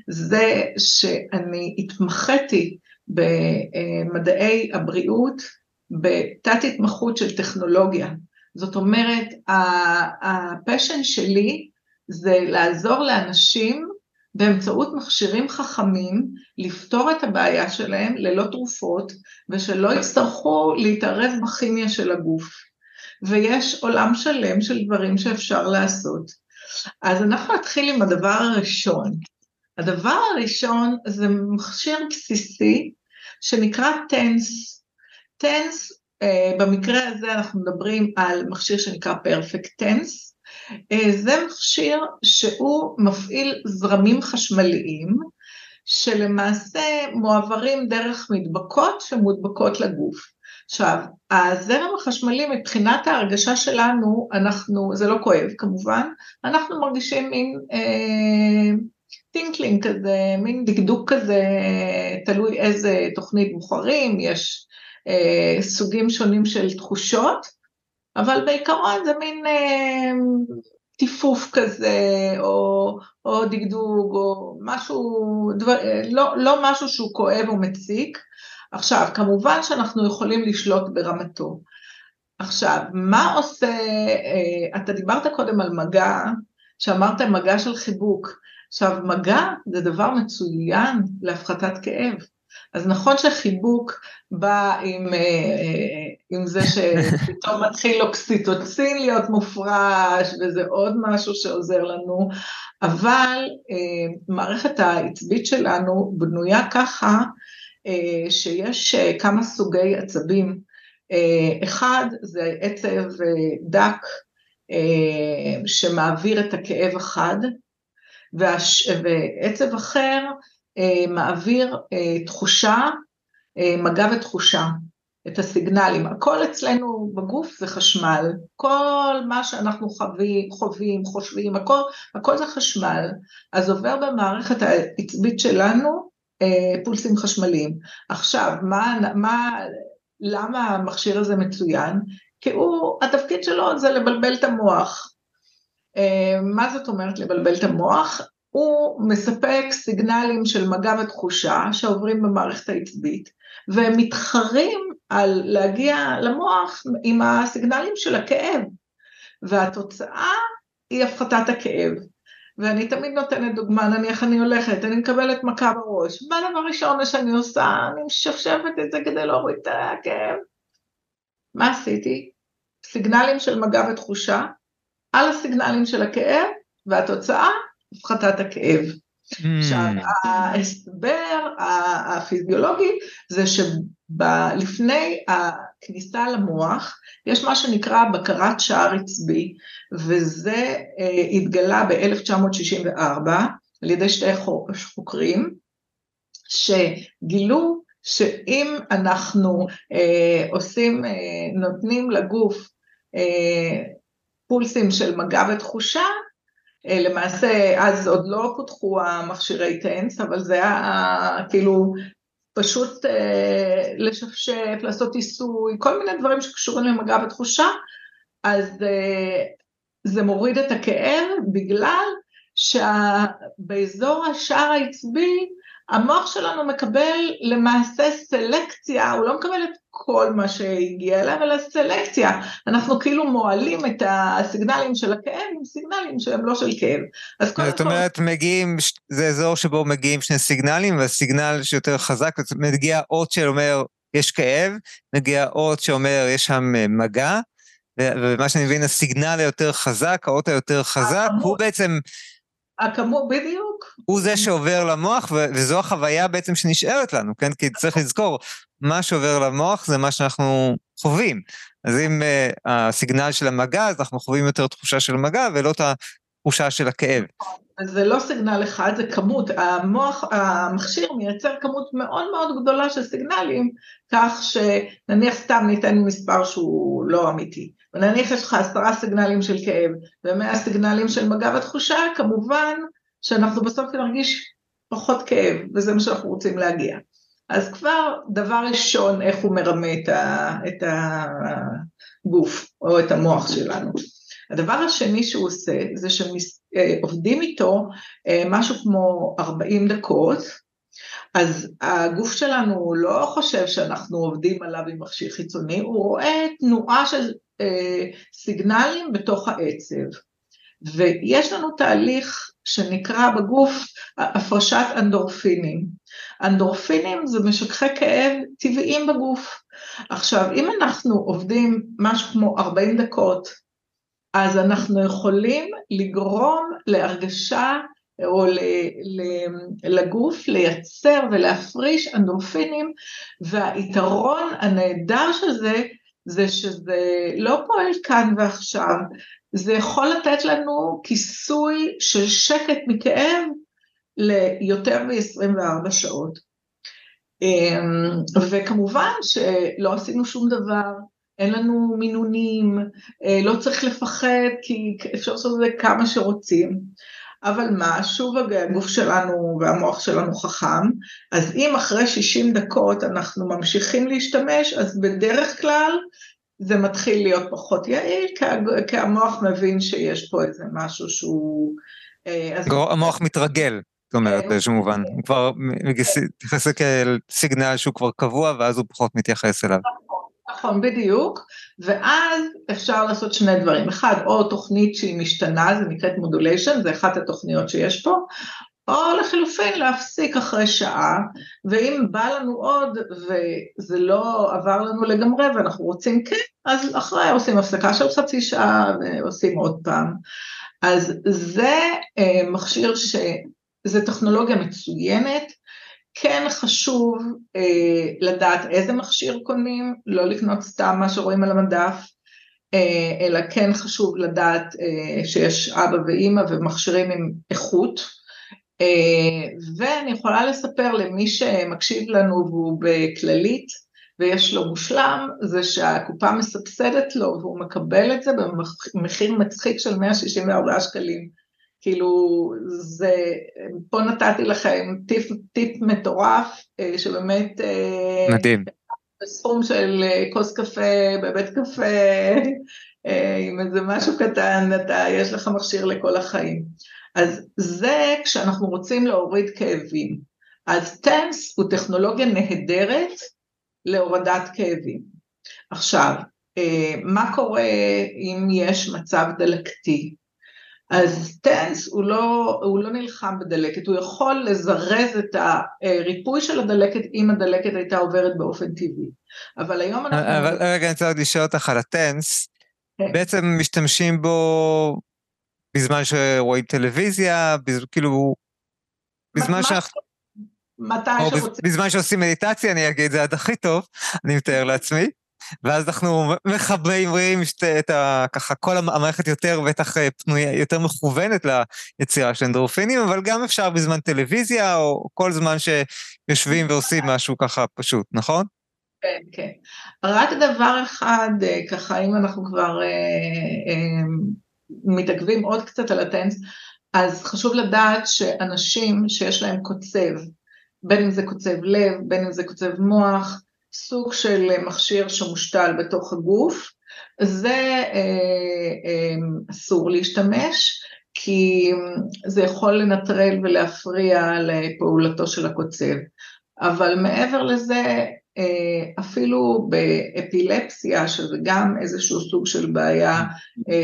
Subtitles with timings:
[0.09, 5.43] זה שאני התמחיתי במדעי הבריאות
[5.91, 8.09] בתת התמחות של טכנולוגיה.
[8.57, 9.29] זאת אומרת,
[10.23, 11.69] הפשן שלי
[12.09, 13.89] זה לעזור לאנשים
[14.35, 19.13] באמצעות מכשירים חכמים לפתור את הבעיה שלהם ללא תרופות
[19.51, 22.45] ושלא יצטרכו להתערב בכימיה של הגוף.
[23.23, 26.31] ויש עולם שלם של דברים שאפשר לעשות.
[27.03, 29.13] אז אנחנו נתחיל עם הדבר הראשון.
[29.79, 32.93] הדבר הראשון זה מכשיר בסיסי
[33.41, 34.83] שנקרא טנס.
[35.37, 35.93] טנס
[36.59, 40.27] במקרה הזה אנחנו מדברים על מכשיר שנקרא Perfect Tense,
[40.71, 45.17] uh, זה מכשיר שהוא מפעיל זרמים חשמליים
[45.85, 46.81] שלמעשה
[47.15, 50.17] מועברים דרך מדבקות שמודבקות לגוף.
[50.65, 50.99] עכשיו,
[51.31, 56.09] הזרם החשמלי מבחינת ההרגשה שלנו, אנחנו, זה לא כואב כמובן,
[56.45, 58.77] אנחנו מרגישים מין אה,
[59.31, 61.43] tingling כזה, מין דגדוג כזה,
[62.27, 64.67] תלוי איזה תוכנית בוחרים, יש
[65.09, 67.47] אה, סוגים שונים של תחושות,
[68.17, 70.13] אבל בעיקרון זה מין אה,
[70.99, 75.01] טיפוף כזה, או, או דגדוג, או משהו,
[75.59, 75.77] דבר,
[76.11, 78.19] לא, לא משהו שהוא כואב או מציק.
[78.73, 81.61] עכשיו, כמובן שאנחנו יכולים לשלוט ברמתו.
[82.39, 86.25] עכשיו, מה עושה, אה, אתה דיברת קודם על מגע,
[86.79, 88.29] שאמרת מגע של חיבוק.
[88.69, 92.15] עכשיו, מגע זה דבר מצוין להפחתת כאב.
[92.75, 100.65] אז נכון שחיבוק בא עם, אה, אה, עם זה שפתאום מתחיל אוקסיטוצין להיות מופרש, וזה
[100.69, 102.29] עוד משהו שעוזר לנו,
[102.83, 103.49] אבל
[104.29, 107.23] מערכת העצבית שלנו בנויה ככה,
[108.31, 110.59] שיש כמה סוגי עצבים.
[111.63, 113.05] אחד זה עצב
[113.69, 114.07] דק
[115.67, 117.37] שמעביר את הכאב החד,
[118.33, 120.23] ועצב אחר
[121.09, 121.77] מעביר
[122.27, 122.77] תחושה,
[123.79, 124.67] מגע ותחושה,
[125.29, 126.07] את הסיגנלים.
[126.07, 131.81] הכל אצלנו בגוף זה חשמל, כל מה שאנחנו חווים, חווים, חושבים, הכל,
[132.15, 133.11] הכל זה חשמל,
[133.53, 136.11] אז עובר במערכת העצבית שלנו
[136.85, 137.79] פולסים חשמליים.
[138.09, 139.61] עכשיו, מה, מה,
[140.21, 142.01] למה המכשיר הזה מצוין?
[142.41, 145.13] כי הוא, התפקיד שלו זה לבלבל את המוח.
[146.55, 148.21] מה זאת אומרת לבלבל את המוח?
[148.57, 153.31] הוא מספק סיגנלים של מגע ותחושה שעוברים במערכת העצבית,
[153.69, 158.63] והם מתחרים על להגיע למוח עם הסיגנלים של הכאב,
[159.43, 160.33] והתוצאה
[160.91, 161.93] היא הפחתת הכאב.
[162.59, 167.33] ואני תמיד נותנת דוגמה, נניח אני הולכת, אני מקבלת מכה בראש, מה הדבר הראשון שאני
[167.33, 167.79] עושה?
[167.93, 170.37] אני משפשפת את זה כדי להוריד את הכאב.
[171.55, 172.31] מה עשיתי?
[172.87, 174.47] סיגנלים של מגע ותחושה,
[175.13, 176.47] על הסיגנלים של הכאב,
[176.87, 177.51] והתוצאה,
[177.95, 178.85] הפחתת הכאב.
[179.33, 179.47] Mm.
[179.59, 179.93] עכשיו,
[180.25, 182.99] ההסבר הפיזיולוגי
[183.33, 189.55] זה שלפני הכניסה למוח, יש מה שנקרא בקרת שער עצבי,
[189.93, 193.31] וזה אה, התגלה ב-1964
[193.83, 194.37] על ידי שתי
[194.95, 195.55] חוקרים,
[196.49, 201.11] שגילו שאם אנחנו אה, עושים, אה,
[201.55, 202.69] נותנים לגוף
[203.15, 203.83] אה,
[204.49, 206.05] פולסים של מגע ותחושה,
[206.89, 211.95] למעשה אז עוד לא פותחו המכשירי טנס, אבל זה היה כאילו
[212.55, 217.67] פשוט אה, לשפשף, לעשות עיסוי, כל מיני דברים שקשורים למגע ותחושה,
[218.43, 219.45] אז אה,
[220.05, 222.07] זה מוריד את הכאב בגלל
[222.55, 225.49] שבאזור השער העצבי
[225.89, 232.41] המוח שלנו מקבל למעשה סלקציה, הוא לא מקבל את כל מה שהגיע אליו, אלא סלקציה.
[232.67, 237.01] אנחנו כאילו מועלים את הסיגנלים של הכאב עם סיגנלים שהם לא של כאב.
[237.41, 237.71] אז קודם כל...
[237.71, 238.77] זאת אומרת, מגיעים,
[239.09, 243.83] זה אזור שבו מגיעים שני סיגנלים, והסיגנל שיותר חזק, מגיע אות שאומר
[244.15, 244.73] יש כאב,
[245.15, 247.41] מגיע אות שאומר יש שם אה, מגע,
[248.01, 251.99] ומה שאני מבין, הסיגנל היותר חזק, האות היותר חזק, הוא בעצם...
[252.79, 253.95] הכמות, בדיוק.
[254.05, 257.53] הוא זה שעובר למוח, וזו החוויה בעצם שנשארת לנו, כן?
[257.53, 258.39] כי צריך לזכור,
[258.81, 261.41] מה שעובר למוח זה מה שאנחנו חווים.
[261.85, 265.81] אז אם uh, הסיגנל של המגע, אז אנחנו חווים יותר תחושה של מגע, ולא את
[265.81, 267.25] התחושה של הכאב.
[267.79, 269.51] אז זה לא סיגנל אחד, זה כמות.
[269.57, 273.71] המוח, המכשיר מייצר כמות מאוד מאוד גדולה של סיגנלים,
[274.13, 277.73] כך שנניח סתם ניתן מספר שהוא לא אמיתי.
[277.95, 279.91] ונניח יש לך עשרה סיגנלים של כאב
[280.25, 282.75] ומאה סיגנלים של מגע ותחושה, כמובן
[283.23, 284.55] שאנחנו בסוף נרגיש
[284.89, 286.99] פחות כאב, וזה מה שאנחנו רוצים להגיע.
[287.49, 290.83] אז כבר דבר ראשון, איך הוא מרמה את, ה, את
[292.27, 293.93] הגוף או את המוח שלנו.
[294.51, 297.89] הדבר השני שהוא עושה זה שעובדים איתו
[298.29, 300.39] אה, משהו כמו 40 דקות,
[301.35, 307.33] אז הגוף שלנו לא חושב שאנחנו עובדים עליו עם מכשיר חיצוני, הוא רואה תנועה של
[307.61, 310.19] אה, סיגנלים בתוך העצב.
[310.95, 313.73] ויש לנו תהליך שנקרא בגוף
[314.19, 315.87] הפרשת אנדורפינים.
[316.43, 319.61] אנדורפינים זה משככי כאב טבעיים בגוף.
[320.11, 323.49] עכשיו, אם אנחנו עובדים משהו כמו 40 דקות,
[324.35, 327.81] אז אנחנו יכולים לגרום להרגשה
[328.25, 328.47] או
[329.85, 332.93] לגוף לייצר ולהפריש אנדורפינים,
[333.41, 335.83] והיתרון הנהדר של זה,
[336.25, 338.95] זה שזה לא פועל כאן ועכשיו,
[339.53, 343.45] זה יכול לתת לנו כיסוי של שקט מכאב
[344.17, 346.39] ליותר מ-24 שעות.
[347.43, 350.93] אמ, וכמובן שלא עשינו שום דבר,
[351.39, 352.79] אין לנו מינונים,
[353.25, 356.81] אה, לא צריך לפחד כי אפשר לעשות את זה כמה שרוצים.
[357.45, 360.91] אבל מה, שוב הגוף שלנו והמוח שלנו חכם,
[361.33, 365.93] אז אם אחרי 60 דקות אנחנו ממשיכים להשתמש, אז בדרך כלל
[366.59, 368.27] זה מתחיל להיות פחות יעיל,
[368.87, 371.75] כי המוח מבין שיש פה איזה משהו שהוא...
[372.27, 374.49] אה, המוח מתרגל, זאת אומרת, כן.
[374.49, 375.03] באיזשהו מובן.
[375.15, 379.79] הוא כבר מתייחס כאל סיגנל שהוא כבר קבוע, ואז הוא פחות מתייחס אליו.
[380.51, 381.41] נכון, בדיוק,
[381.79, 383.89] ואז אפשר לעשות שני דברים.
[383.89, 388.17] אחד, או תוכנית שהיא משתנה, זה נקראת מודוליישן, זה אחת התוכניות שיש פה,
[388.89, 391.19] או לחילופין להפסיק אחרי שעה,
[391.65, 397.59] ואם בא לנו עוד וזה לא עבר לנו לגמרי ואנחנו רוצים כן, אז אחרי עושים
[397.59, 400.15] הפסקה של חצי שעה ועושים עוד פעם.
[400.83, 401.79] אז זה
[402.19, 402.95] אה, מכשיר
[403.87, 405.53] שזה טכנולוגיה מצוינת,
[406.15, 407.19] כן חשוב
[407.57, 411.95] אה, לדעת איזה מכשיר קונים, לא לקנות סתם מה שרואים על המדף,
[412.75, 418.01] אה, אלא כן חשוב לדעת אה, שיש אבא ואימא ומכשירים עם איכות.
[418.81, 423.67] אה, ואני יכולה לספר למי שמקשיב לנו והוא בכללית
[424.19, 430.81] ויש לו מושלם, זה שהקופה מסבסדת לו והוא מקבל את זה במחיר מצחיק של 164
[430.81, 431.46] שקלים.
[431.87, 433.15] כאילו, זה,
[433.91, 437.61] פה נתתי לכם טיפ, טיפ מטורף, אה, שבאמת...
[437.61, 438.65] אה, מדהים.
[439.23, 441.83] בסכום של אה, כוס קפה בבית קפה,
[443.49, 446.65] עם איזה משהו קטן, אתה, יש לך מכשיר לכל החיים.
[447.15, 450.19] אז זה כשאנחנו רוצים להוריד כאבים.
[450.67, 453.13] אז טנס הוא טכנולוגיה נהדרת
[453.85, 455.01] להורדת כאבים.
[455.71, 456.15] עכשיו,
[457.05, 457.63] מה קורה
[458.17, 460.15] אם יש מצב דלקתי?
[460.91, 465.37] אז טנס הוא לא, הוא לא נלחם בדלקת, הוא יכול לזרז את
[465.83, 469.11] הריפוי של הדלקת אם הדלקת הייתה עוברת באופן טבעי.
[469.59, 470.39] אבל היום אנחנו...
[470.39, 472.49] אבל רגע, אני רוצה עוד לשאול אותך על הטנס.
[472.99, 473.13] כן.
[473.13, 475.01] בעצם משתמשים בו
[475.77, 477.85] בזמן שרואים טלוויזיה, בז...
[477.93, 478.35] כאילו,
[479.37, 480.01] בזמן שאנחנו...
[480.79, 481.63] מתי שרוצים.
[481.65, 483.87] בזמן שעושים מדיטציה, אני אגיד, זה עד הכי טוב,
[484.25, 485.11] אני מתאר לעצמי.
[485.65, 487.09] ואז אנחנו מחברים
[487.79, 488.27] את ה...
[488.33, 491.47] ככה כל המערכת יותר בטח אה, פנויה, יותר מכוונת
[492.01, 497.65] ליצירה של אנדרופינים, אבל גם אפשר בזמן טלוויזיה, או כל זמן שיושבים ועושים משהו ככה
[497.75, 498.45] פשוט, נכון?
[499.01, 499.51] כן, כן.
[500.05, 502.87] רק דבר אחד, אה, ככה, אם אנחנו כבר אה,
[503.69, 504.07] אה,
[504.85, 506.41] מתעכבים עוד קצת על הטנס,
[506.93, 510.15] אז חשוב לדעת שאנשים שיש להם קוצב,
[510.83, 513.43] בין אם זה קוצב לב, בין אם זה קוצב מוח,
[513.85, 516.71] סוג של מכשיר שמושתל בתוך הגוף,
[517.23, 519.15] זה אה, אה,
[519.51, 520.81] אסור להשתמש,
[521.15, 521.73] כי
[522.27, 525.95] זה יכול לנטרל ולהפריע לפעולתו של הקוצב.
[526.61, 528.07] אבל מעבר לזה,
[528.39, 533.23] אה, אפילו באפילפסיה, שזה גם איזשהו סוג של בעיה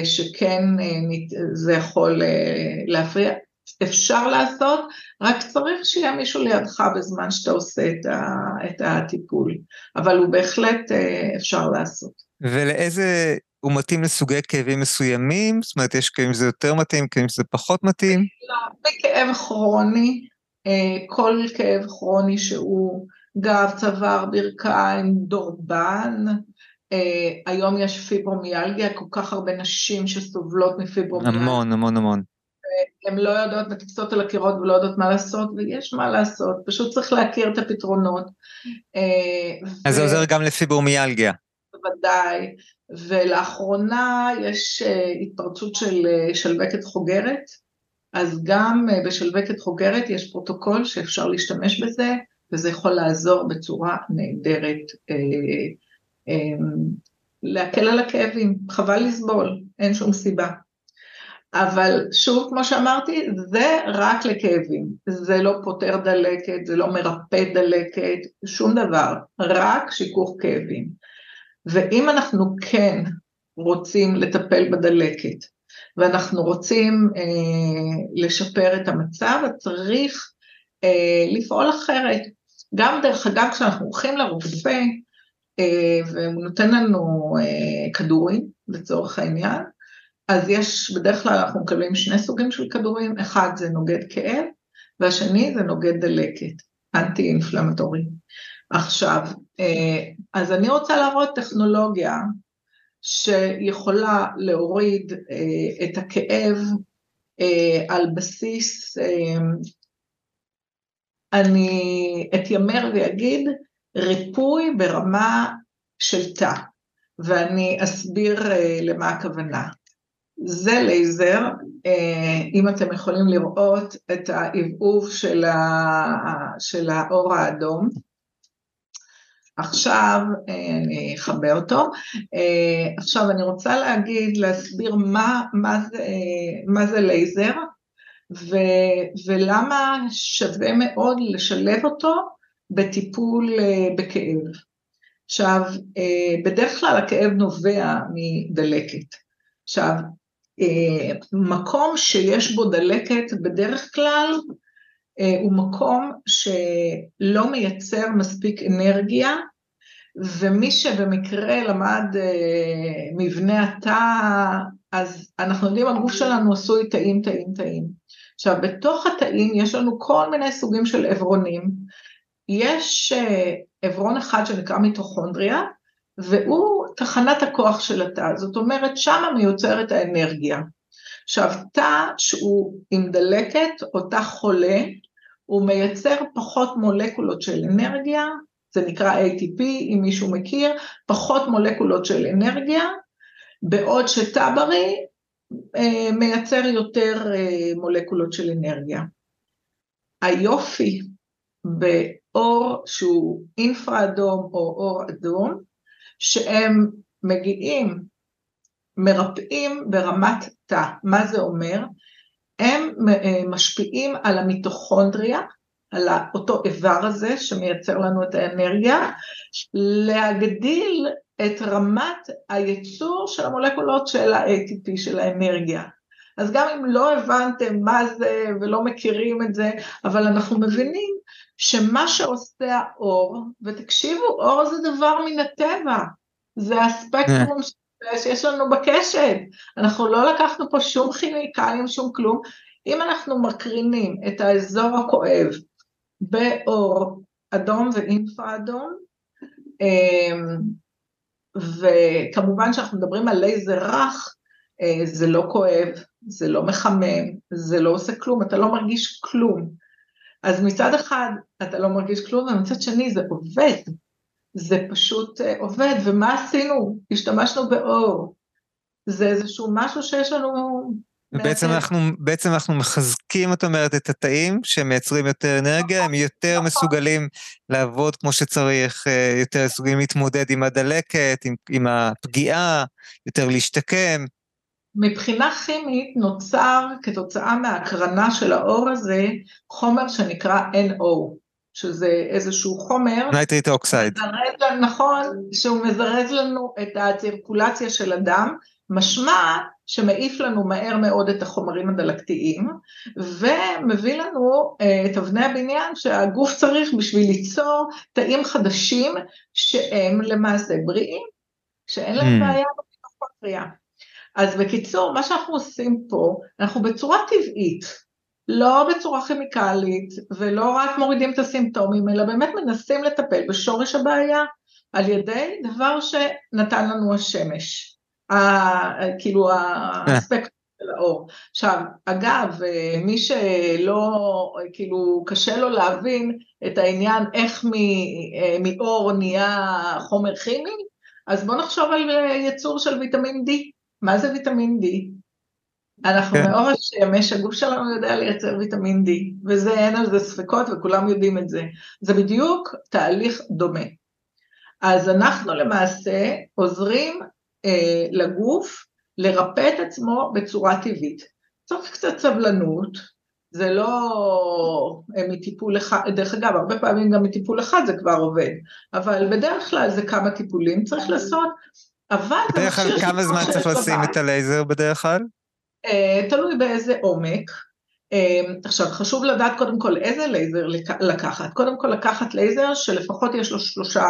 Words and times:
שכן 0.04 0.62
זה 1.52 1.72
יכול 1.72 2.22
להפריע, 2.86 3.32
אפשר 3.82 4.28
לעשות, 4.28 4.80
רק 5.20 5.36
צריך 5.52 5.84
שיהיה 5.84 6.16
מישהו 6.16 6.42
לידך 6.42 6.82
בזמן 6.96 7.30
שאתה 7.30 7.50
עושה 7.50 7.90
את, 7.90 8.06
ה, 8.06 8.36
את 8.66 8.80
הטיפול, 8.80 9.54
אבל 9.96 10.18
הוא 10.18 10.28
בהחלט 10.28 10.92
אה, 10.92 11.30
אפשר 11.36 11.70
לעשות. 11.70 12.12
ולאיזה, 12.40 13.36
הוא 13.60 13.72
מתאים 13.72 14.02
לסוגי 14.02 14.40
כאבים 14.48 14.80
מסוימים? 14.80 15.62
זאת 15.62 15.76
אומרת, 15.76 15.94
יש 15.94 16.10
כאבים 16.10 16.34
שזה 16.34 16.46
יותר 16.46 16.74
מתאים, 16.74 17.08
כאבים 17.08 17.28
שזה 17.28 17.44
פחות 17.50 17.80
מתאים? 17.82 18.26
בכאב 18.80 19.34
כרוני, 19.34 20.26
אה, 20.66 20.96
כל 21.06 21.44
כאב 21.56 21.86
כרוני 21.86 22.38
שהוא 22.38 23.06
גב, 23.38 23.70
צוואר, 23.76 24.24
ברכיים, 24.26 25.14
דורבן, 25.16 26.24
Uh, 26.92 27.50
היום 27.50 27.78
יש 27.78 28.08
פיברומיאלגיה, 28.08 28.94
כל 28.94 29.04
כך 29.10 29.32
הרבה 29.32 29.56
נשים 29.56 30.06
שסובלות 30.06 30.78
מפיברומיאלגיה. 30.78 31.42
המון, 31.42 31.72
המון, 31.72 31.96
המון. 31.96 32.22
הן 33.06 33.18
לא 33.18 33.30
יודעות, 33.30 33.68
מטיפסות 33.68 34.12
על 34.12 34.20
הקירות 34.20 34.54
ולא 34.54 34.72
יודעות 34.72 34.98
מה 34.98 35.10
לעשות, 35.10 35.50
ויש 35.56 35.94
מה 35.94 36.10
לעשות, 36.10 36.56
פשוט 36.66 36.94
צריך 36.94 37.12
להכיר 37.12 37.52
את 37.52 37.58
הפתרונות. 37.58 38.26
אה, 38.96 39.68
אז. 39.84 39.94
זה 39.94 40.02
עוזר 40.02 40.24
גם 40.24 40.42
לפיברומיאלגיה. 40.42 41.32
בוודאי, 41.72 42.56
ולאחרונה 43.08 44.30
יש 44.40 44.82
אה, 44.82 45.12
התפרצות 45.22 45.74
של 45.74 46.06
אה, 46.06 46.34
שלווקת 46.34 46.84
חוגרת, 46.84 47.44
אז 48.12 48.44
גם 48.44 48.86
בשלבקת 49.06 49.60
חוגרת 49.60 50.10
יש 50.10 50.32
פרוטוקול 50.32 50.84
שאפשר 50.84 51.26
להשתמש 51.26 51.82
בזה, 51.82 52.14
וזה 52.52 52.68
יכול 52.68 52.90
לעזור 52.90 53.48
בצורה 53.48 53.96
נהדרת. 54.10 54.86
להקל 57.42 57.88
על 57.88 57.98
הכאבים, 57.98 58.58
חבל 58.70 59.02
לסבול, 59.02 59.60
אין 59.78 59.94
שום 59.94 60.12
סיבה. 60.12 60.48
אבל 61.54 62.06
שוב, 62.12 62.48
כמו 62.48 62.64
שאמרתי, 62.64 63.26
זה 63.48 63.80
רק 63.86 64.24
לכאבים, 64.24 64.86
זה 65.08 65.42
לא 65.42 65.54
פותר 65.64 65.96
דלקת, 65.96 66.66
זה 66.66 66.76
לא 66.76 66.86
מרפא 66.86 67.44
דלקת, 67.54 68.18
שום 68.46 68.74
דבר, 68.74 69.14
רק 69.40 69.90
שיכוך 69.90 70.36
כאבים. 70.40 70.88
ואם 71.66 72.08
אנחנו 72.08 72.44
כן 72.60 73.04
רוצים 73.56 74.16
לטפל 74.16 74.68
בדלקת, 74.72 75.38
ואנחנו 75.96 76.42
רוצים 76.42 77.08
אה, 77.16 77.22
לשפר 78.14 78.76
את 78.82 78.88
המצב, 78.88 79.42
אז 79.44 79.50
צריך 79.58 80.32
אה, 80.84 81.26
לפעול 81.32 81.70
אחרת. 81.70 82.22
גם 82.74 83.00
דרך 83.02 83.26
אגב, 83.26 83.48
כשאנחנו 83.52 83.86
הולכים 83.86 84.16
לרופא, 84.16 84.80
אה, 85.58 86.00
והוא 86.12 86.44
נותן 86.44 86.70
לנו 86.70 87.34
אה, 87.40 87.92
כדורים, 87.94 88.46
לצורך 88.68 89.18
העניין, 89.18 89.62
אז 90.28 90.48
יש, 90.48 90.90
בדרך 90.90 91.22
כלל 91.22 91.34
אנחנו 91.34 91.60
מקבלים 91.60 91.94
שני 91.94 92.18
סוגים 92.18 92.50
של 92.50 92.68
כדורים, 92.70 93.18
אחד 93.18 93.50
זה 93.56 93.70
נוגד 93.70 93.98
כאב, 94.10 94.44
והשני 95.00 95.54
זה 95.54 95.62
נוגד 95.62 96.00
דלקת, 96.00 96.54
אנטי 96.94 97.28
אינפלמטורי. 97.28 98.04
עכשיו, 98.70 99.26
אה, 99.60 100.04
אז 100.34 100.52
אני 100.52 100.68
רוצה 100.68 100.96
להראות 100.96 101.28
טכנולוגיה 101.34 102.16
שיכולה 103.02 104.26
להוריד 104.36 105.12
אה, 105.12 105.84
את 105.84 105.98
הכאב 105.98 106.56
אה, 107.40 107.84
על 107.88 108.06
בסיס, 108.14 108.96
אני 111.32 112.30
אתיימר 112.34 112.90
ואגיד, 112.94 113.48
ריפוי 113.96 114.74
ברמה 114.78 115.52
של 115.98 116.34
תא, 116.34 116.54
ואני 117.18 117.78
אסביר 117.82 118.42
למה 118.82 119.08
הכוונה. 119.08 119.68
זה 120.44 120.82
לייזר, 120.82 121.48
אה, 121.86 122.42
אם 122.54 122.68
אתם 122.68 122.92
יכולים 122.92 123.28
לראות 123.28 123.96
את 124.12 124.28
העבעוב 124.28 125.10
של, 125.10 125.44
ה, 125.44 125.56
של 126.58 126.90
האור 126.90 127.34
האדום. 127.34 127.88
עכשיו 129.56 130.20
אה, 130.48 130.76
אני 130.76 131.14
אכבה 131.14 131.52
אותו. 131.52 131.90
אה, 132.34 132.94
עכשיו 132.98 133.30
אני 133.30 133.42
רוצה 133.42 133.78
להגיד, 133.78 134.36
להסביר 134.36 134.94
מה, 134.94 135.42
מה, 135.52 135.80
זה, 135.90 136.06
מה 136.66 136.86
זה 136.86 137.00
לייזר 137.00 137.54
ו, 138.32 138.56
ולמה 139.26 140.06
שווה 140.10 140.72
מאוד 140.72 141.16
לשלב 141.20 141.84
אותו 141.84 142.14
בטיפול 142.70 143.56
בכאב. 143.98 144.38
עכשיו, 145.24 145.62
בדרך 146.44 146.80
כלל 146.80 146.96
הכאב 146.96 147.30
נובע 147.30 147.94
מדלקת. 148.14 149.14
עכשיו, 149.64 149.94
מקום 151.32 151.96
שיש 151.96 152.54
בו 152.54 152.64
דלקת 152.64 153.32
בדרך 153.42 153.94
כלל 153.94 154.34
אה, 155.20 155.38
הוא 155.42 155.52
מקום 155.52 156.12
שלא 156.26 157.50
מייצר 157.50 158.08
מספיק 158.16 158.62
אנרגיה, 158.62 159.36
ומי 160.16 160.70
שבמקרה 160.70 161.64
למד 161.64 162.16
אה, 162.16 163.10
מבנה 163.16 163.62
התא, 163.62 163.98
אז 164.92 165.32
אנחנו 165.38 165.66
יודעים, 165.66 165.86
הגוף 165.86 166.12
שלנו 166.12 166.52
עשוי 166.52 166.88
תאים, 166.88 167.22
תאים, 167.22 167.52
תאים. 167.54 167.86
עכשיו, 168.34 168.56
בתוך 168.62 169.06
התאים 169.06 169.52
יש 169.54 169.74
לנו 169.74 169.98
כל 169.98 170.30
מיני 170.30 170.52
סוגים 170.52 170.86
של 170.86 171.06
עברונים. 171.06 171.70
יש 172.48 173.12
עברון 173.82 174.16
אחד 174.16 174.44
שנקרא 174.44 174.78
מיטוכונדריה, 174.78 175.62
והוא 176.18 176.81
תחנת 176.96 177.42
הכוח 177.42 177.80
של 177.80 178.02
התא, 178.02 178.36
זאת 178.36 178.56
אומרת 178.56 178.96
שמה 178.96 179.30
מיוצרת 179.36 179.92
האנרגיה. 179.92 180.60
עכשיו 181.24 181.50
תא 181.72 182.06
שהוא 182.18 182.78
עם 182.90 183.10
דלקת 183.10 183.82
או 183.94 184.00
תא 184.00 184.22
חולה, 184.22 184.80
הוא 185.46 185.66
מייצר 185.66 186.16
פחות 186.34 186.76
מולקולות 186.76 187.42
של 187.42 187.64
אנרגיה, 187.64 188.26
זה 188.74 188.86
נקרא 188.86 189.12
ATP 189.12 189.60
אם 189.60 189.98
מישהו 190.02 190.30
מכיר, 190.30 190.70
פחות 191.06 191.48
מולקולות 191.48 192.04
של 192.04 192.26
אנרגיה, 192.26 192.82
בעוד 193.62 194.08
שתא 194.08 194.54
בריא 194.54 194.96
אה, 195.76 196.12
מייצר 196.18 196.64
יותר 196.64 197.32
אה, 197.34 197.72
מולקולות 197.76 198.32
של 198.32 198.50
אנרגיה. 198.50 199.00
היופי 200.22 201.00
באור 201.64 202.82
שהוא 202.86 203.42
אינפרה 203.58 204.04
אדום 204.04 204.50
או 204.52 204.58
אור 204.58 205.02
אדום, 205.10 205.60
שהם 206.22 206.90
מגיעים, 207.22 208.02
מרפאים 208.96 209.90
ברמת 209.90 210.48
תא. 210.66 210.84
מה 211.04 211.26
זה 211.26 211.40
אומר? 211.40 211.84
הם 212.58 213.08
אה, 213.08 213.42
משפיעים 213.48 214.16
על 214.22 214.38
המיטוכונדריה, 214.38 215.40
על 215.90 216.08
אותו 216.34 216.62
איבר 216.64 217.06
הזה 217.06 217.36
שמייצר 217.36 217.98
לנו 217.98 218.22
את 218.22 218.34
האנרגיה, 218.34 219.10
להגדיל 219.74 221.06
את 221.40 221.62
רמת 221.62 222.28
הייצור 222.48 223.24
של 223.28 223.46
המולקולות 223.46 224.08
של 224.08 224.32
ה-ATP, 224.32 224.96
של 224.96 225.18
האנרגיה. 225.18 225.82
אז 226.38 226.52
גם 226.52 226.68
אם 226.68 226.84
לא 226.84 227.16
הבנתם 227.16 227.80
מה 227.80 228.06
זה 228.06 228.46
ולא 228.60 228.84
מכירים 228.84 229.42
את 229.42 229.54
זה, 229.54 229.70
אבל 230.04 230.26
אנחנו 230.26 230.58
מבינים 230.60 231.14
שמה 231.56 232.08
שעושה 232.08 232.78
האור, 232.78 233.44
ותקשיבו, 233.62 234.24
אור 234.24 234.64
זה 234.64 234.76
דבר 234.96 235.18
מן 235.24 235.38
הטבע, 235.38 235.98
זה 236.56 236.84
הספקטרום 236.84 237.58
אה. 238.12 238.18
שיש 238.18 238.44
לנו 238.44 238.70
בקשת, 238.70 239.36
אנחנו 239.76 240.08
לא 240.08 240.32
לקחנו 240.32 240.70
פה 240.70 240.80
שום 240.80 241.12
כימיקלים, 241.12 241.88
שום 241.88 242.12
כלום, 242.14 242.40
אם 242.86 243.02
אנחנו 243.02 243.42
מקרינים 243.42 244.16
את 244.28 244.40
האזור 244.40 244.96
הכואב 244.96 245.48
באור 246.20 247.22
אדום 247.50 247.90
ואינפרה 247.94 248.56
אדום, 248.56 248.96
אמ, 249.80 250.58
וכמובן 251.56 252.72
שאנחנו 252.72 252.98
מדברים 252.98 253.28
על 253.28 253.38
לייזר 253.38 253.78
רך, 253.78 254.34
אה, 254.80 255.06
זה 255.06 255.26
לא 255.26 255.44
כואב, 255.52 255.88
זה 256.26 256.48
לא 256.48 256.62
מחמם, 256.62 257.24
זה 257.50 257.80
לא 257.80 257.90
עושה 257.90 258.14
כלום, 258.14 258.42
אתה 258.42 258.56
לא 258.56 258.72
מרגיש 258.72 259.20
כלום. 259.24 259.70
אז 260.42 260.62
מצד 260.62 260.94
אחד 260.94 261.30
אתה 261.62 261.78
לא 261.78 261.88
מרגיש 261.88 262.26
כלום, 262.26 262.48
ומצד 262.48 262.82
שני 262.82 263.10
זה 263.10 263.22
עובד, 263.30 263.82
זה 264.54 264.86
פשוט 264.90 265.40
אה, 265.40 265.58
עובד, 265.58 265.94
ומה 266.04 266.44
עשינו? 266.44 266.98
השתמשנו 267.10 267.68
באור. 267.68 268.34
זה 269.06 269.28
איזשהו 269.28 269.68
משהו 269.74 270.02
שיש 270.02 270.32
לנו... 270.32 270.82
בעצם 271.32 271.66
אנחנו, 271.70 271.98
בעצם 272.18 272.52
אנחנו 272.52 272.74
מחזקים, 272.74 273.52
את 273.52 273.64
אומרת, 273.64 273.94
את 273.94 274.08
התאים 274.10 274.60
שמייצרים 274.64 275.26
יותר 275.26 275.58
אנרגיה, 275.58 276.04
הם 276.04 276.14
יותר 276.14 276.54
נכון. 276.54 276.66
מסוגלים 276.66 277.28
לעבוד 277.68 278.16
כמו 278.16 278.32
שצריך, 278.32 279.04
אה, 279.06 279.36
יותר 279.40 279.64
מסוגלים 279.64 279.98
להתמודד 279.98 280.50
עם 280.50 280.62
הדלקת, 280.62 281.38
עם, 281.44 281.54
עם 281.70 281.86
הפגיעה, 281.86 282.84
יותר 283.26 283.48
להשתקם. 283.48 284.24
מבחינה 284.94 285.50
כימית 285.66 286.16
נוצר 286.16 286.86
כתוצאה 287.02 287.58
מהקרנה 287.58 288.30
של 288.30 288.52
האור 288.52 288.88
הזה 288.88 289.26
חומר 289.70 290.08
שנקרא 290.08 290.60
NO, 290.72 291.36
שזה 291.74 292.26
איזשהו 292.30 292.78
חומר, 292.78 293.30
nitric 293.32 293.68
oxide, 293.68 294.18
נכון, 294.80 295.22
שהוא 295.52 295.86
מזרז 295.86 296.30
לנו 296.30 296.74
את 296.82 296.88
הצירקולציה 296.96 297.90
של 297.90 298.12
הדם, 298.12 298.56
משמע 298.90 299.58
שמעיף 299.86 300.40
לנו 300.40 300.64
מהר 300.64 300.96
מאוד 300.96 301.28
את 301.28 301.42
החומרים 301.42 301.88
הדלקתיים, 301.88 302.68
ומביא 303.16 304.22
לנו 304.22 304.76
אה, 304.82 305.10
את 305.10 305.16
אבני 305.16 305.44
הבניין 305.44 305.96
שהגוף 305.96 306.54
צריך 306.54 306.94
בשביל 306.98 307.26
ליצור 307.26 307.88
תאים 308.12 308.44
חדשים 308.44 309.12
שהם 309.54 310.20
למעשה 310.22 310.74
בריאים, 310.84 311.22
שאין 311.86 312.16
להם 312.16 312.26
אמ. 312.26 312.44
בעיה 312.44 312.66
בביטחון 312.78 313.28
בריאה. 313.42 313.64
אז 314.34 314.56
בקיצור, 314.56 315.12
מה 315.12 315.22
שאנחנו 315.22 315.54
עושים 315.54 316.02
פה, 316.08 316.36
אנחנו 316.60 316.82
בצורה 316.82 317.18
טבעית, 317.28 317.84
לא 318.48 318.88
בצורה 318.90 319.26
כימיקלית, 319.26 320.10
ולא 320.38 320.70
רק 320.70 320.98
מורידים 320.98 321.32
את 321.32 321.38
הסימפטומים, 321.38 322.08
אלא 322.08 322.24
באמת 322.24 322.48
מנסים 322.54 323.04
לטפל 323.04 323.42
בשורש 323.48 323.94
הבעיה 323.94 324.44
על 324.92 325.08
ידי 325.08 325.60
דבר 325.64 325.98
שנתן 326.00 326.90
לנו 326.90 327.14
השמש, 327.14 327.96
ה, 328.30 328.36
כאילו 329.18 329.50
האספקט 329.52 330.50
של 330.82 330.90
האור. 330.90 331.28
עכשיו, 331.50 331.80
אגב, 332.06 332.60
מי 333.04 333.18
שלא, 333.18 334.52
כאילו, 334.72 335.24
קשה 335.26 335.56
לו 335.56 335.68
להבין 335.68 336.38
את 336.66 336.78
העניין 336.78 337.22
איך 337.34 337.64
מאור 338.60 339.12
נהיה 339.12 339.68
חומר 340.00 340.36
כימי, 340.36 340.70
אז 341.26 341.46
בואו 341.46 341.58
נחשוב 341.58 341.90
על 341.90 342.10
יצור 342.34 342.78
של 342.78 342.98
ויטמין 342.98 343.44
D. 343.48 343.50
מה 344.02 344.18
זה 344.18 344.32
ויטמין 344.32 344.80
D? 344.82 344.86
אנחנו 346.04 346.36
כן. 346.36 346.50
מאור 346.50 346.68
השמש, 346.68 347.32
הגוף 347.32 347.54
שלנו 347.54 347.94
יודע 347.94 348.16
לייצר 348.16 348.56
ויטמין 348.58 349.04
D, 349.06 349.10
וזה 349.46 349.72
אין 349.72 349.96
על 349.96 350.10
זה 350.10 350.18
ספקות 350.18 350.66
וכולם 350.68 351.08
יודעים 351.08 351.38
את 351.38 351.48
זה. 351.48 351.62
זה 352.00 352.14
בדיוק 352.14 352.74
תהליך 352.90 353.42
דומה. 353.50 353.84
אז 354.80 355.08
אנחנו 355.08 355.54
למעשה 355.54 356.36
עוזרים 356.54 357.20
אה, 357.64 358.06
לגוף 358.10 358.84
לרפא 359.18 359.70
את 359.74 359.80
עצמו 359.86 360.32
בצורה 360.34 360.82
טבעית. 360.82 361.22
צריך 361.64 361.92
קצת 361.92 362.18
סבלנות, 362.18 362.98
זה 363.50 363.70
לא 363.70 363.90
אה, 365.16 365.28
מטיפול 365.28 365.76
אחד, 365.76 366.00
דרך 366.16 366.34
אגב, 366.34 366.56
הרבה 366.56 366.78
פעמים 366.78 367.10
גם 367.10 367.22
מטיפול 367.22 367.60
אחד 367.60 367.82
זה 367.86 367.96
כבר 367.98 368.16
עובד, 368.16 368.50
אבל 368.94 369.36
בדרך 369.36 369.70
כלל 369.70 369.90
זה 369.90 370.02
כמה 370.02 370.30
טיפולים 370.30 370.84
צריך 370.84 371.10
לעשות, 371.10 371.48
אבל... 372.12 372.36
בדרך 372.52 372.76
כלל 372.76 373.00
כמה 373.00 373.24
זמן 373.24 373.44
צריך 373.52 373.66
לשים 373.66 374.02
את 374.04 374.16
הלייזר 374.16 374.64
בדרך 374.64 375.02
כלל? 375.02 375.22
אה, 375.86 376.26
תלוי 376.28 376.56
באיזה 376.56 376.96
עומק. 377.02 377.50
אה, 378.12 378.40
עכשיו 378.64 378.86
חשוב 378.86 379.24
לדעת 379.24 379.58
קודם 379.58 379.78
כל 379.78 379.96
איזה 379.96 380.26
לייזר 380.26 380.66
לקחת, 381.00 381.52
קודם 381.52 381.78
כל 381.78 381.88
לקחת 381.88 382.34
לייזר 382.34 382.74
שלפחות 382.74 383.34
יש 383.34 383.52
לו 383.52 383.60
שלושה, 383.60 384.06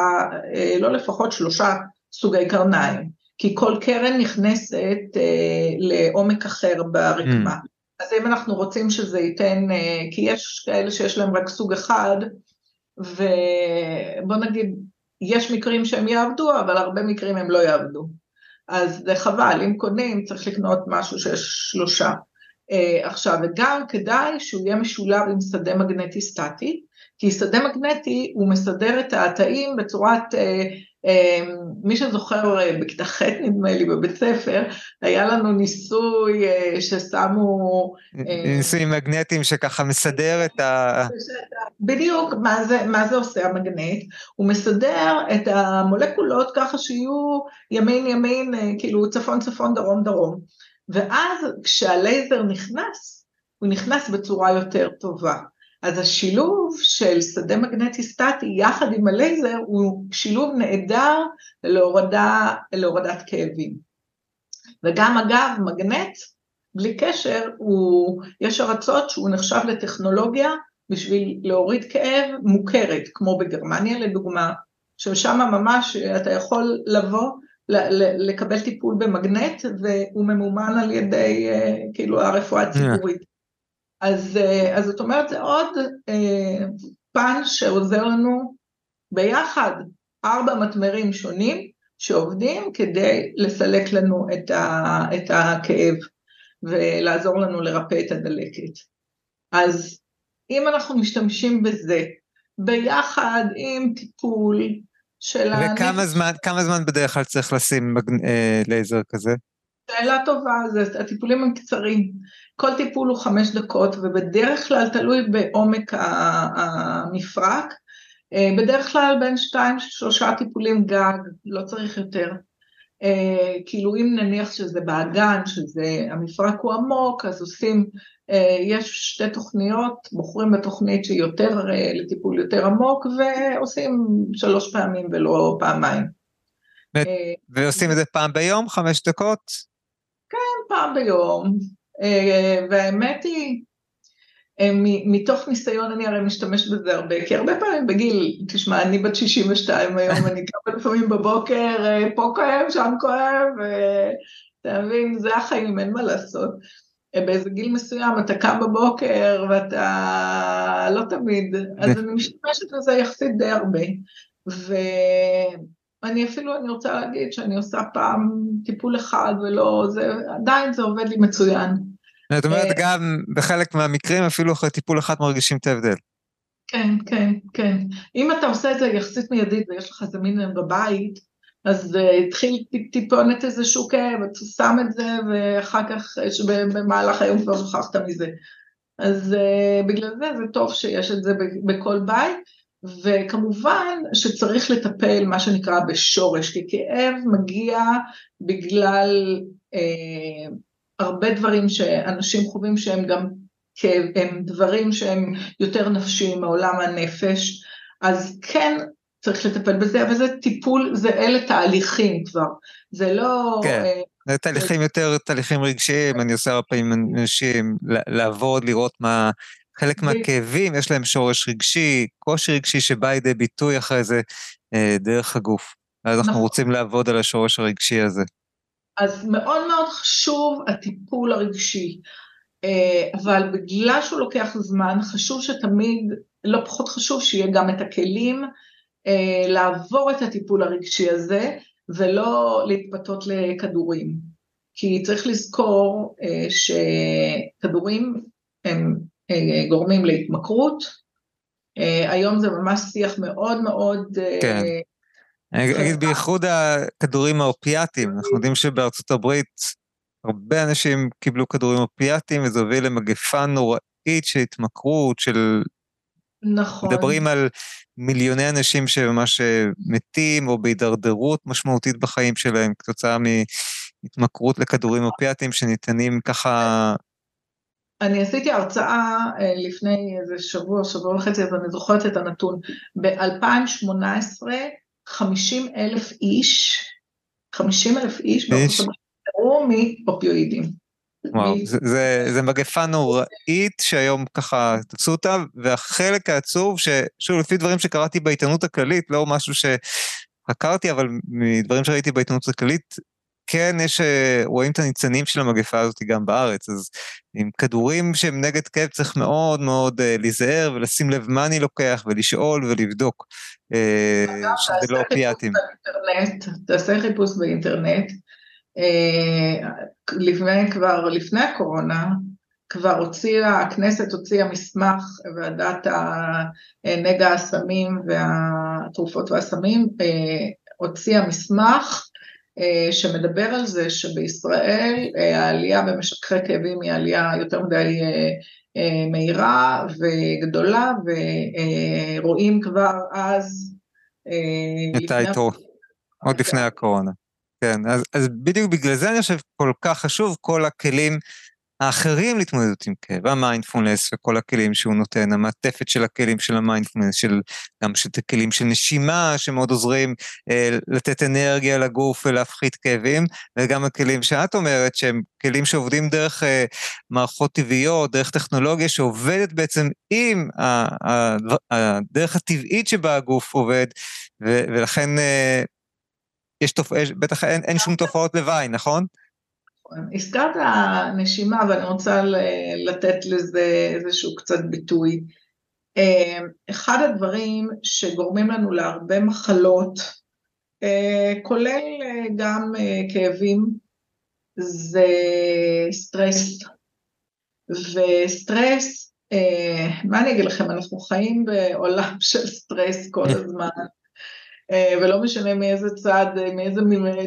אה, 0.55 0.77
לא 0.81 0.93
לפחות 0.93 1.33
שלושה 1.33 1.75
סוגי 2.13 2.49
קרניים, 2.49 3.09
כי 3.39 3.55
כל 3.55 3.77
קרן 3.81 4.21
נכנסת 4.21 4.99
לעומק 5.79 6.47
אחר 6.47 6.83
ברקמה. 6.93 7.55
אמ. 7.55 7.67
אז 8.01 8.09
אם 8.21 8.27
אנחנו 8.27 8.55
רוצים 8.55 8.91
שזה 8.91 9.21
ייתן, 9.21 9.67
כי 10.11 10.21
יש 10.21 10.63
כאלה 10.67 10.91
שיש 10.91 11.19
להם 11.19 11.37
רק 11.37 11.49
סוג 11.49 11.73
אחד, 11.73 12.17
ובוא 12.99 14.37
נגיד, 14.37 14.75
יש 15.29 15.51
מקרים 15.51 15.85
שהם 15.85 16.09
יעבדו, 16.09 16.61
אבל 16.61 16.77
הרבה 16.77 17.03
מקרים 17.03 17.37
הם 17.37 17.51
לא 17.51 17.59
יעבדו. 17.59 18.09
אז 18.69 19.03
זה 19.05 19.15
חבל, 19.15 19.61
אם 19.65 19.77
קונים 19.77 20.25
צריך 20.25 20.49
לקנות 20.49 20.79
משהו 20.87 21.19
שיש 21.19 21.41
שלושה. 21.71 22.11
Uh, 22.73 23.07
עכשיו, 23.07 23.39
וגם 23.43 23.83
כדאי 23.89 24.41
שהוא 24.41 24.67
יהיה 24.67 24.77
משולב 24.77 25.23
עם 25.31 25.41
שדה 25.41 25.77
מגנטי 25.77 26.21
סטטי, 26.21 26.81
כי 27.19 27.31
שדה 27.31 27.69
מגנטי 27.69 28.33
הוא 28.35 28.49
מסדר 28.49 29.01
את 29.01 29.13
התאים 29.13 29.77
בצורת 29.77 30.35
אמ, 30.35 30.67
מי 31.85 31.97
שזוכר 31.97 32.61
אה, 32.61 32.79
בכיתה 32.81 33.05
ח' 33.05 33.23
נדמה 33.23 33.73
לי 33.73 33.85
בבית 33.85 34.17
ספר, 34.17 34.63
היה 35.03 35.27
לנו 35.27 35.53
ניסוי 35.53 36.49
אה, 36.49 36.81
ששמו... 36.81 37.95
אה, 38.19 38.43
ניסויים 38.57 38.91
מגנטיים 38.91 39.45
שככה 39.45 39.85
מסדר 39.85 40.45
את 40.45 40.61
ה... 40.61 41.07
בדיוק, 41.81 42.35
מה 42.43 42.65
זה, 42.65 42.87
מה 42.87 43.09
זה 43.09 43.17
עושה 43.17 43.47
המגנט? 43.47 44.03
הוא 44.35 44.49
מסדר 44.49 45.19
את 45.35 45.49
המולקולות 45.49 46.53
ככה 46.55 46.79
שיהיו 46.79 47.41
ימין 47.71 48.07
ימין, 48.07 48.77
כאילו 48.79 49.11
צפון 49.11 49.41
צפון 49.41 49.75
דרום 49.75 50.03
דרום. 50.05 50.41
ואז 50.89 51.47
כשהלייזר 51.65 52.43
נכנס, 52.43 53.27
הוא 53.59 53.69
נכנס 53.69 54.09
בצורה 54.09 54.53
יותר 54.53 54.89
טובה. 55.01 55.39
אז 55.83 55.99
השילוב 55.99 56.77
של 56.83 57.21
שדה 57.21 57.57
מגנטי 57.57 58.03
סטטי 58.03 58.55
יחד 58.57 58.93
עם 58.93 59.09
הלייזר 59.09 59.57
הוא 59.67 60.05
שילוב 60.13 60.55
נהדר 60.59 61.19
להורדה, 61.65 62.55
להורדת 62.73 63.23
כאבים. 63.27 63.75
וגם 64.85 65.19
אגב, 65.19 65.49
מגנט, 65.65 66.17
בלי 66.75 66.97
קשר, 66.97 67.51
הוא, 67.59 68.23
יש 68.41 68.61
ארצות 68.61 69.11
שהוא 69.11 69.31
נחשב 69.31 69.61
לטכנולוגיה 69.65 70.51
בשביל 70.91 71.41
להוריד 71.43 71.93
כאב 71.93 72.31
מוכרת, 72.43 73.03
כמו 73.15 73.39
בגרמניה 73.39 73.99
לדוגמה, 73.99 74.53
ששם 74.97 75.39
ממש 75.53 75.97
אתה 75.97 76.31
יכול 76.31 76.79
לבוא, 76.87 77.31
לקבל 78.19 78.61
טיפול 78.61 78.95
במגנט, 78.99 79.63
והוא 79.65 80.27
ממומן 80.27 80.79
על 80.83 80.91
ידי 80.91 81.49
אה, 81.51 81.77
כאילו 81.95 82.21
הרפואה 82.21 82.63
הציבורית. 82.63 83.32
אז, 84.03 84.37
אה, 84.37 84.79
אז 84.79 84.85
זאת 84.85 85.01
אומרת, 85.01 85.29
זה 85.29 85.41
עוד 85.41 85.69
אה, 86.09 86.67
פן 87.13 87.41
שעוזר 87.45 88.05
לנו 88.05 88.55
ביחד, 89.13 89.73
ארבע 90.25 90.55
מטמרים 90.55 91.13
שונים 91.13 91.71
שעובדים 91.99 92.73
כדי 92.75 93.33
לסלק 93.37 93.93
לנו 93.93 94.27
את, 94.35 94.51
ה, 94.51 95.05
את 95.17 95.31
הכאב 95.31 95.95
ולעזור 96.63 97.39
לנו 97.39 97.61
לרפא 97.61 98.01
את 98.07 98.13
הדלקת. 98.13 98.73
אז 99.53 99.99
אם 100.51 100.69
אנחנו 100.69 100.99
משתמשים 100.99 101.63
בזה 101.63 102.05
ביחד 102.59 103.45
עם 103.57 103.95
טיפול 103.97 104.63
של. 105.21 105.53
וכמה 105.53 106.07
זמן, 106.07 106.33
כמה 106.43 106.65
זמן 106.65 106.85
בדרך 106.87 107.15
כלל 107.15 107.25
צריך 107.25 107.53
לשים 107.53 107.95
אה, 108.25 108.63
לייזר 108.69 109.01
כזה? 109.09 109.31
שאלה 109.99 110.19
טובה, 110.25 110.55
זה, 110.73 111.01
הטיפולים 111.01 111.43
הם 111.43 111.55
קצרים. 111.55 112.13
כל 112.57 112.75
טיפול 112.77 113.09
הוא 113.09 113.19
חמש 113.19 113.51
דקות, 113.51 113.97
ובדרך 113.97 114.69
כלל 114.69 114.89
תלוי 114.89 115.23
בעומק 115.31 115.95
המפרק, 115.95 117.75
אה, 118.33 118.51
בדרך 118.59 118.93
כלל 118.93 119.17
בין 119.21 119.37
שתיים 119.37 119.77
שלושה 119.81 120.35
טיפולים 120.39 120.85
גג, 120.85 121.19
לא 121.45 121.63
צריך 121.63 121.99
יותר. 121.99 122.31
אה, 123.03 123.55
כאילו 123.67 123.97
אם 123.97 124.17
נניח 124.17 124.53
שזה 124.53 124.81
באגן, 124.81 125.41
שזה 125.47 126.07
המפרק 126.11 126.61
הוא 126.63 126.73
עמוק, 126.73 127.25
אז 127.25 127.41
עושים, 127.41 127.87
אה, 128.31 128.57
יש 128.61 129.13
שתי 129.13 129.31
תוכניות, 129.31 130.09
בוחרים 130.13 130.53
בתוכנית 130.53 131.05
שהיא 131.05 131.19
יותר 131.19 131.65
לטיפול 131.95 132.39
יותר 132.39 132.67
עמוק, 132.67 133.07
ועושים 133.19 134.07
שלוש 134.35 134.73
פעמים 134.73 135.09
ולא 135.13 135.57
פעמיים. 135.61 136.23
ועושים 137.49 137.91
את 137.91 137.97
זה 137.97 138.05
פעם 138.05 138.33
ביום, 138.33 138.69
חמש 138.69 139.03
דקות? 139.03 139.72
פעם 140.69 140.95
ביום, 140.95 141.59
אה, 142.03 142.67
והאמת 142.71 143.25
היא, 143.25 143.63
אה, 144.61 144.71
מתוך 145.07 145.49
ניסיון 145.49 145.93
אני 145.93 146.07
הרי 146.07 146.21
משתמשת 146.21 146.71
בזה 146.73 146.95
הרבה, 146.95 147.25
כי 147.27 147.37
הרבה 147.37 147.61
פעמים 147.61 147.87
בגיל, 147.87 148.45
תשמע, 148.49 148.83
אני 148.83 148.99
בת 148.99 149.17
62 149.17 149.99
היום, 149.99 150.27
אני 150.27 150.45
קמה 150.47 150.77
לפעמים 150.77 151.09
בבוקר, 151.09 151.77
אה, 151.79 152.09
פה 152.17 152.33
כואב, 152.35 152.67
שם 152.71 152.93
כואב, 153.01 153.49
אתה 154.61 154.83
מבין, 154.83 155.19
זה 155.19 155.37
החיים, 155.37 155.79
אין 155.79 155.93
מה 155.93 156.03
לעשות. 156.03 156.51
באיזה 157.17 157.51
גיל 157.51 157.73
מסוים 157.73 158.19
אתה 158.25 158.35
קם 158.35 158.61
בבוקר 158.61 159.47
ואתה 159.51 160.89
לא 160.91 161.03
תמיד, 161.11 161.57
אז 161.79 161.99
אני 161.99 162.13
משתמשת 162.13 162.73
בזה 162.73 162.93
יחסית 162.93 163.37
די 163.39 163.51
הרבה. 163.51 163.81
ו... 164.49 164.75
אני 166.05 166.25
אפילו, 166.25 166.57
אני 166.57 166.69
רוצה 166.69 167.01
להגיד 167.01 167.33
שאני 167.33 167.57
עושה 167.57 167.83
פעם 167.95 168.31
טיפול 168.65 168.97
אחד 168.97 169.35
ולא, 169.43 169.87
זה, 169.91 170.13
עדיין 170.41 170.73
זה 170.73 170.83
עובד 170.83 171.09
לי 171.09 171.17
מצוין. 171.17 171.71
זאת 172.33 172.45
אומרת, 172.45 172.67
אה, 172.67 172.73
גם 172.79 173.19
בחלק 173.35 173.75
מהמקרים, 173.75 174.23
אפילו 174.23 174.53
אחרי 174.53 174.71
טיפול 174.71 174.99
אחד 174.99 175.15
מרגישים 175.21 175.57
את 175.57 175.67
ההבדל. 175.67 175.95
כן, 176.67 176.95
כן, 177.07 177.33
כן. 177.53 177.79
אם 178.17 178.33
אתה 178.33 178.47
עושה 178.47 178.73
את 178.73 178.79
זה 178.79 178.87
יחסית 178.87 179.31
מיידית 179.31 179.71
ויש 179.71 179.91
לך 179.91 180.05
זמין 180.05 180.55
בבית, 180.55 181.19
אז 181.65 181.97
uh, 181.97 182.27
התחיל 182.27 182.65
טיפונת 182.93 183.45
איזשהו 183.45 183.89
כאב, 183.89 184.23
אתה 184.23 184.41
שם 184.57 184.77
את 184.81 184.93
זה, 184.93 185.07
ואחר 185.31 185.89
כך, 185.89 186.15
במהלך 186.75 187.23
היום 187.23 187.43
כבר 187.43 187.67
שכחת 187.67 187.97
מזה. 187.97 188.27
אז 188.99 189.37
בגלל 189.89 190.11
זה 190.19 190.31
זה 190.37 190.43
טוב 190.53 190.73
שיש 190.73 191.11
את 191.11 191.23
זה 191.23 191.35
בכל 191.67 192.01
בית. 192.01 192.62
וכמובן 193.05 193.99
שצריך 194.13 194.71
לטפל 194.71 195.25
מה 195.25 195.39
שנקרא 195.39 195.81
בשורש, 195.89 196.51
כי 196.51 196.67
כאב 196.69 197.15
מגיע 197.27 197.81
בגלל 198.41 199.41
אה, 199.75 200.49
הרבה 200.99 201.35
דברים 201.35 201.69
שאנשים 201.69 202.45
חווים 202.45 202.77
שהם 202.77 203.07
גם 203.07 203.27
כאב, 203.75 204.05
הם 204.17 204.43
דברים 204.45 204.93
שהם 204.93 205.33
יותר 205.61 205.89
נפשיים 205.89 206.41
מעולם 206.41 206.81
הנפש, 206.81 207.65
אז 208.01 208.39
כן 208.43 208.79
צריך 209.25 209.47
לטפל 209.47 209.77
בזה, 209.77 210.03
אבל 210.03 210.15
זה 210.15 210.27
טיפול, 210.43 210.91
זה 210.95 211.09
אלה 211.09 211.47
תהליכים 211.47 212.25
כבר, 212.25 212.47
זה 212.91 213.13
לא... 213.13 213.61
כן. 213.63 213.83
אה, 213.85 214.01
זה 214.29 214.39
תהליכים 214.39 214.83
יותר, 214.83 215.19
תהליכים 215.19 215.63
רגשיים, 215.63 216.21
אני 216.21 216.33
עושה 216.33 216.51
הרבה 216.51 216.63
פעמים 216.63 216.93
אנשים 216.93 217.77
לעבוד, 218.07 218.65
לראות 218.65 218.93
מה, 219.01 219.31
חלק 219.83 220.03
מהכאבים 220.03 220.75
יש 220.75 220.91
להם 220.91 221.05
שורש 221.05 221.49
רגשי, 221.49 222.07
קושי 222.19 222.53
רגשי 222.53 222.81
שבא 222.81 223.11
לידי 223.11 223.35
ביטוי 223.35 223.79
אחרי 223.79 224.05
זה 224.05 224.21
אה, 224.75 224.97
דרך 225.01 225.37
הגוף. 225.37 225.75
אז 226.05 226.19
אנחנו 226.19 226.33
נכון. 226.33 226.43
רוצים 226.43 226.71
לעבוד 226.71 227.09
על 227.09 227.19
השורש 227.19 227.59
הרגשי 227.59 228.01
הזה. 228.01 228.23
אז 228.97 229.25
מאוד 229.25 229.67
מאוד 229.69 229.89
חשוב 229.89 230.65
הטיפול 230.69 231.33
הרגשי, 231.33 232.01
אה, 232.65 233.09
אבל 233.23 233.43
בגלל 233.53 234.01
שהוא 234.03 234.21
לוקח 234.21 234.51
זמן, 234.55 234.99
חשוב 235.03 235.43
שתמיד, 235.43 236.13
לא 236.45 236.59
פחות 236.65 236.89
חשוב 236.89 237.23
שיהיה 237.23 237.47
גם 237.53 237.71
את 237.71 237.81
הכלים 237.81 238.45
אה, 239.07 239.45
לעבור 239.49 240.11
את 240.11 240.23
הטיפול 240.23 240.63
הרגשי 240.63 241.11
הזה, 241.11 241.59
ולא 241.89 242.65
להתפתות 242.69 243.25
לכדורים. 243.27 244.33
כי 244.75 245.03
צריך 245.03 245.27
לזכור 245.27 246.17
שכדורים 246.49 248.25
הם 248.65 248.97
גורמים 249.69 250.05
להתמכרות. 250.05 251.03
אה, 251.79 252.13
היום 252.13 252.41
זה 252.41 252.51
ממש 252.51 252.81
שיח 252.81 253.19
מאוד 253.19 253.61
מאוד... 253.63 254.19
אה, 254.19 254.39
כן. 254.43 254.63
אני 255.55 255.83
אגיד 255.83 256.01
בייחוד 256.01 256.45
הכדורים 256.45 257.41
האופיאטיים, 257.41 258.11
אנחנו 258.11 258.37
יודעים 258.37 258.55
שבארצות 258.55 259.11
הברית 259.11 259.61
הרבה 260.25 260.65
אנשים 260.65 261.11
קיבלו 261.21 261.49
כדורים 261.49 261.79
אופיאטיים 261.79 262.43
וזה 262.43 262.61
הוביל 262.61 262.87
למגפה 262.87 263.47
נוראית 263.47 264.25
של 264.25 264.39
התמכרות, 264.41 265.19
של... 265.19 265.63
נכון. 266.43 266.89
מדברים 266.89 267.27
על 267.27 267.49
מיליוני 267.99 268.49
אנשים 268.49 268.89
שממש 268.89 269.41
מתים 269.87 270.49
או 270.49 270.59
בהידרדרות 270.59 271.41
משמעותית 271.47 271.97
בחיים 271.97 272.37
שלהם 272.37 272.73
כתוצאה 272.79 273.17
מהתמכרות 273.19 274.59
לכדורים 274.59 275.05
אופיאטיים 275.05 275.53
שניתנים 275.53 276.21
ככה 276.21 276.95
אני 278.03 278.23
עשיתי 278.23 278.51
הרצאה 278.51 279.17
אה, 279.41 279.53
לפני 279.57 280.19
איזה 280.21 280.35
שבוע, 280.39 280.85
שבוע 280.85 281.17
וחצי, 281.17 281.43
אז 281.43 281.55
אני 281.55 281.71
זוכרת 281.71 282.07
את 282.07 282.17
הנתון. 282.17 282.61
ב-2018, 283.01 284.47
50 285.09 285.69
אלף 285.77 286.13
איש, 286.23 286.85
50 287.55 287.99
אלף 287.99 288.21
איש 288.21 288.51
הברית 288.51 288.71
מאופיואידים. 290.07 290.63
וואו, 291.35 291.57
זה, 291.65 291.79
זה, 291.83 292.27
זה 292.35 292.43
מגפה 292.43 292.87
נוראית 292.87 293.73
שהיום 293.81 294.25
ככה 294.35 294.77
תפסו 294.89 295.13
אותה, 295.13 295.37
והחלק 295.55 296.31
העצוב, 296.31 296.79
ששוב, 296.79 297.41
לפי 297.41 297.57
דברים 297.57 297.79
שקראתי 297.79 298.21
בעיתונות 298.21 298.65
הכללית, 298.65 299.05
לא 299.11 299.27
משהו 299.27 299.55
שחקרתי, 299.55 300.91
אבל 300.91 301.09
מדברים 301.29 301.85
שראיתי 301.85 302.13
בעיתונות 302.13 302.49
הכללית, 302.49 302.95
כן, 303.53 303.77
יש, 303.81 304.01
אה, 304.01 304.43
רואים 304.45 304.73
את 304.73 304.79
הניצנים 304.79 305.27
של 305.27 305.41
המגפה 305.41 305.81
הזאת 305.81 306.03
גם 306.07 306.27
בארץ, 306.27 306.69
אז 306.69 306.91
עם 307.35 307.51
כדורים 307.59 308.15
שהם 308.15 308.41
נגד 308.41 308.69
כאב 308.69 308.89
צריך 308.89 309.17
מאוד 309.17 309.61
מאוד 309.61 310.01
uh, 310.01 310.21
להיזהר 310.21 310.73
ולשים 310.75 311.11
לב 311.11 311.31
מה 311.31 311.47
אני 311.47 311.61
לוקח 311.61 312.05
ולשאול 312.07 312.65
ולבדוק, 312.65 313.27
uh, 313.75 314.49
שזה 314.57 314.93
לא 314.93 314.99
אופיאטים. 315.01 315.53
תעשה 316.67 317.01
חיפוש 317.01 317.31
באינטרנט, 317.39 318.13
לפני 320.13 320.71
כבר, 320.71 321.05
לפני 321.05 321.41
הקורונה, 321.41 322.07
כבר 322.69 322.99
הוציאה, 322.99 323.61
הכנסת 323.61 324.13
הוציאה 324.13 324.49
מסמך, 324.49 325.03
ועדת 325.37 325.87
נגע 326.87 327.33
הסמים 327.33 328.01
והתרופות 328.07 329.31
והסמים, 329.31 329.89
הוציאה 330.77 331.27
מסמך 331.27 332.12
שמדבר 332.91 333.45
על 333.45 333.67
זה 333.67 333.91
שבישראל 333.91 335.11
העלייה 335.17 335.83
במשככי 335.83 336.35
כאבים 336.47 336.79
היא 336.83 336.93
עלייה 336.93 337.31
יותר 337.39 337.63
מדי 337.63 338.01
מהירה 339.11 339.87
וגדולה, 339.89 340.93
ורואים 342.19 342.61
כבר 342.61 342.95
אז... 343.13 343.75
את 344.97 345.11
היתרו, 345.11 345.51
עוד 346.25 346.41
לפני 346.41 346.61
הקורונה. 346.61 347.11
כן, 347.61 347.81
אז, 347.89 348.03
אז 348.15 348.29
בדיוק 348.29 348.73
בגלל 348.73 348.95
זה 348.95 349.11
אני 349.11 349.21
חושב 349.21 349.37
כל 349.57 349.73
כך 349.81 349.99
חשוב 349.99 350.37
כל 350.41 350.65
הכלים 350.65 351.19
האחרים 351.83 352.39
להתמודדות 352.39 352.87
עם 352.87 352.95
כאב, 353.03 353.27
המיינדפולנס 353.27 354.11
וכל 354.15 354.37
הכלים 354.37 354.75
שהוא 354.75 354.95
נותן, 354.95 355.33
המעטפת 355.33 355.89
של 355.89 356.05
הכלים 356.05 356.39
של 356.39 356.57
המיינדפולנס, 356.57 357.15
של, 357.15 357.41
גם 357.85 357.95
של 357.95 358.09
הכלים 358.19 358.53
של 358.53 358.65
נשימה 358.65 359.35
שמאוד 359.37 359.71
עוזרים 359.71 360.15
אה, 360.51 360.79
לתת 360.89 361.23
אנרגיה 361.23 361.79
לגוף 361.79 362.27
ולהפחית 362.27 362.77
כאבים, 362.77 363.25
וגם 363.59 363.85
הכלים 363.85 364.23
שאת 364.23 364.55
אומרת 364.55 364.95
שהם 364.95 365.23
כלים 365.43 365.65
שעובדים 365.65 366.09
דרך 366.09 366.43
אה, 366.43 366.65
מערכות 367.11 367.53
טבעיות, 367.53 368.13
דרך 368.13 368.31
טכנולוגיה 368.31 368.89
שעובדת 368.89 369.53
בעצם 369.53 369.89
עם 370.11 370.49
הדרך 371.71 372.37
הטבעית 372.37 372.89
שבה 372.89 373.17
הגוף 373.17 373.55
עובד, 373.55 373.87
ו, 374.45 374.65
ולכן 374.69 375.19
אה, 375.19 375.63
יש 376.61 376.73
תופעות, 376.73 377.09
בטח 377.19 377.45
אין, 377.45 377.63
אין 377.65 377.79
שום 377.79 377.97
תופעות 377.97 378.35
לוואי, 378.35 378.69
נכון? 378.69 379.07
הזכרת 380.15 380.57
נשימה 381.17 381.61
ואני 381.69 381.85
רוצה 381.85 382.23
לתת 382.87 383.27
לזה 383.27 383.91
איזשהו 383.95 384.37
קצת 384.37 384.65
ביטוי. 384.71 385.21
אמ, 385.97 386.49
אחד 386.71 386.99
הדברים 387.05 387.69
שגורמים 387.83 388.51
לנו 388.51 388.71
להרבה 388.71 389.21
מחלות, 389.21 389.99
אה, 390.83 391.33
כולל 391.43 392.03
אה, 392.03 392.25
גם 392.37 392.73
אה, 392.79 393.01
כאבים, 393.13 393.67
זה 394.57 395.07
סטרס. 395.93 396.59
וסטרס, 397.71 399.13
מה 400.05 400.21
אני 400.21 400.33
אגיד 400.33 400.45
לכם, 400.45 400.71
אנחנו 400.71 400.99
חיים 400.99 401.45
בעולם 401.45 402.17
של 402.21 402.47
סטרס 402.47 403.11
כל 403.11 403.29
הזמן. 403.37 403.69
אה, 404.71 404.95
ולא 405.01 405.23
משנה 405.23 405.55
מאיזה 405.55 405.91
צד, 405.91 406.27
מאיזה 406.55 406.81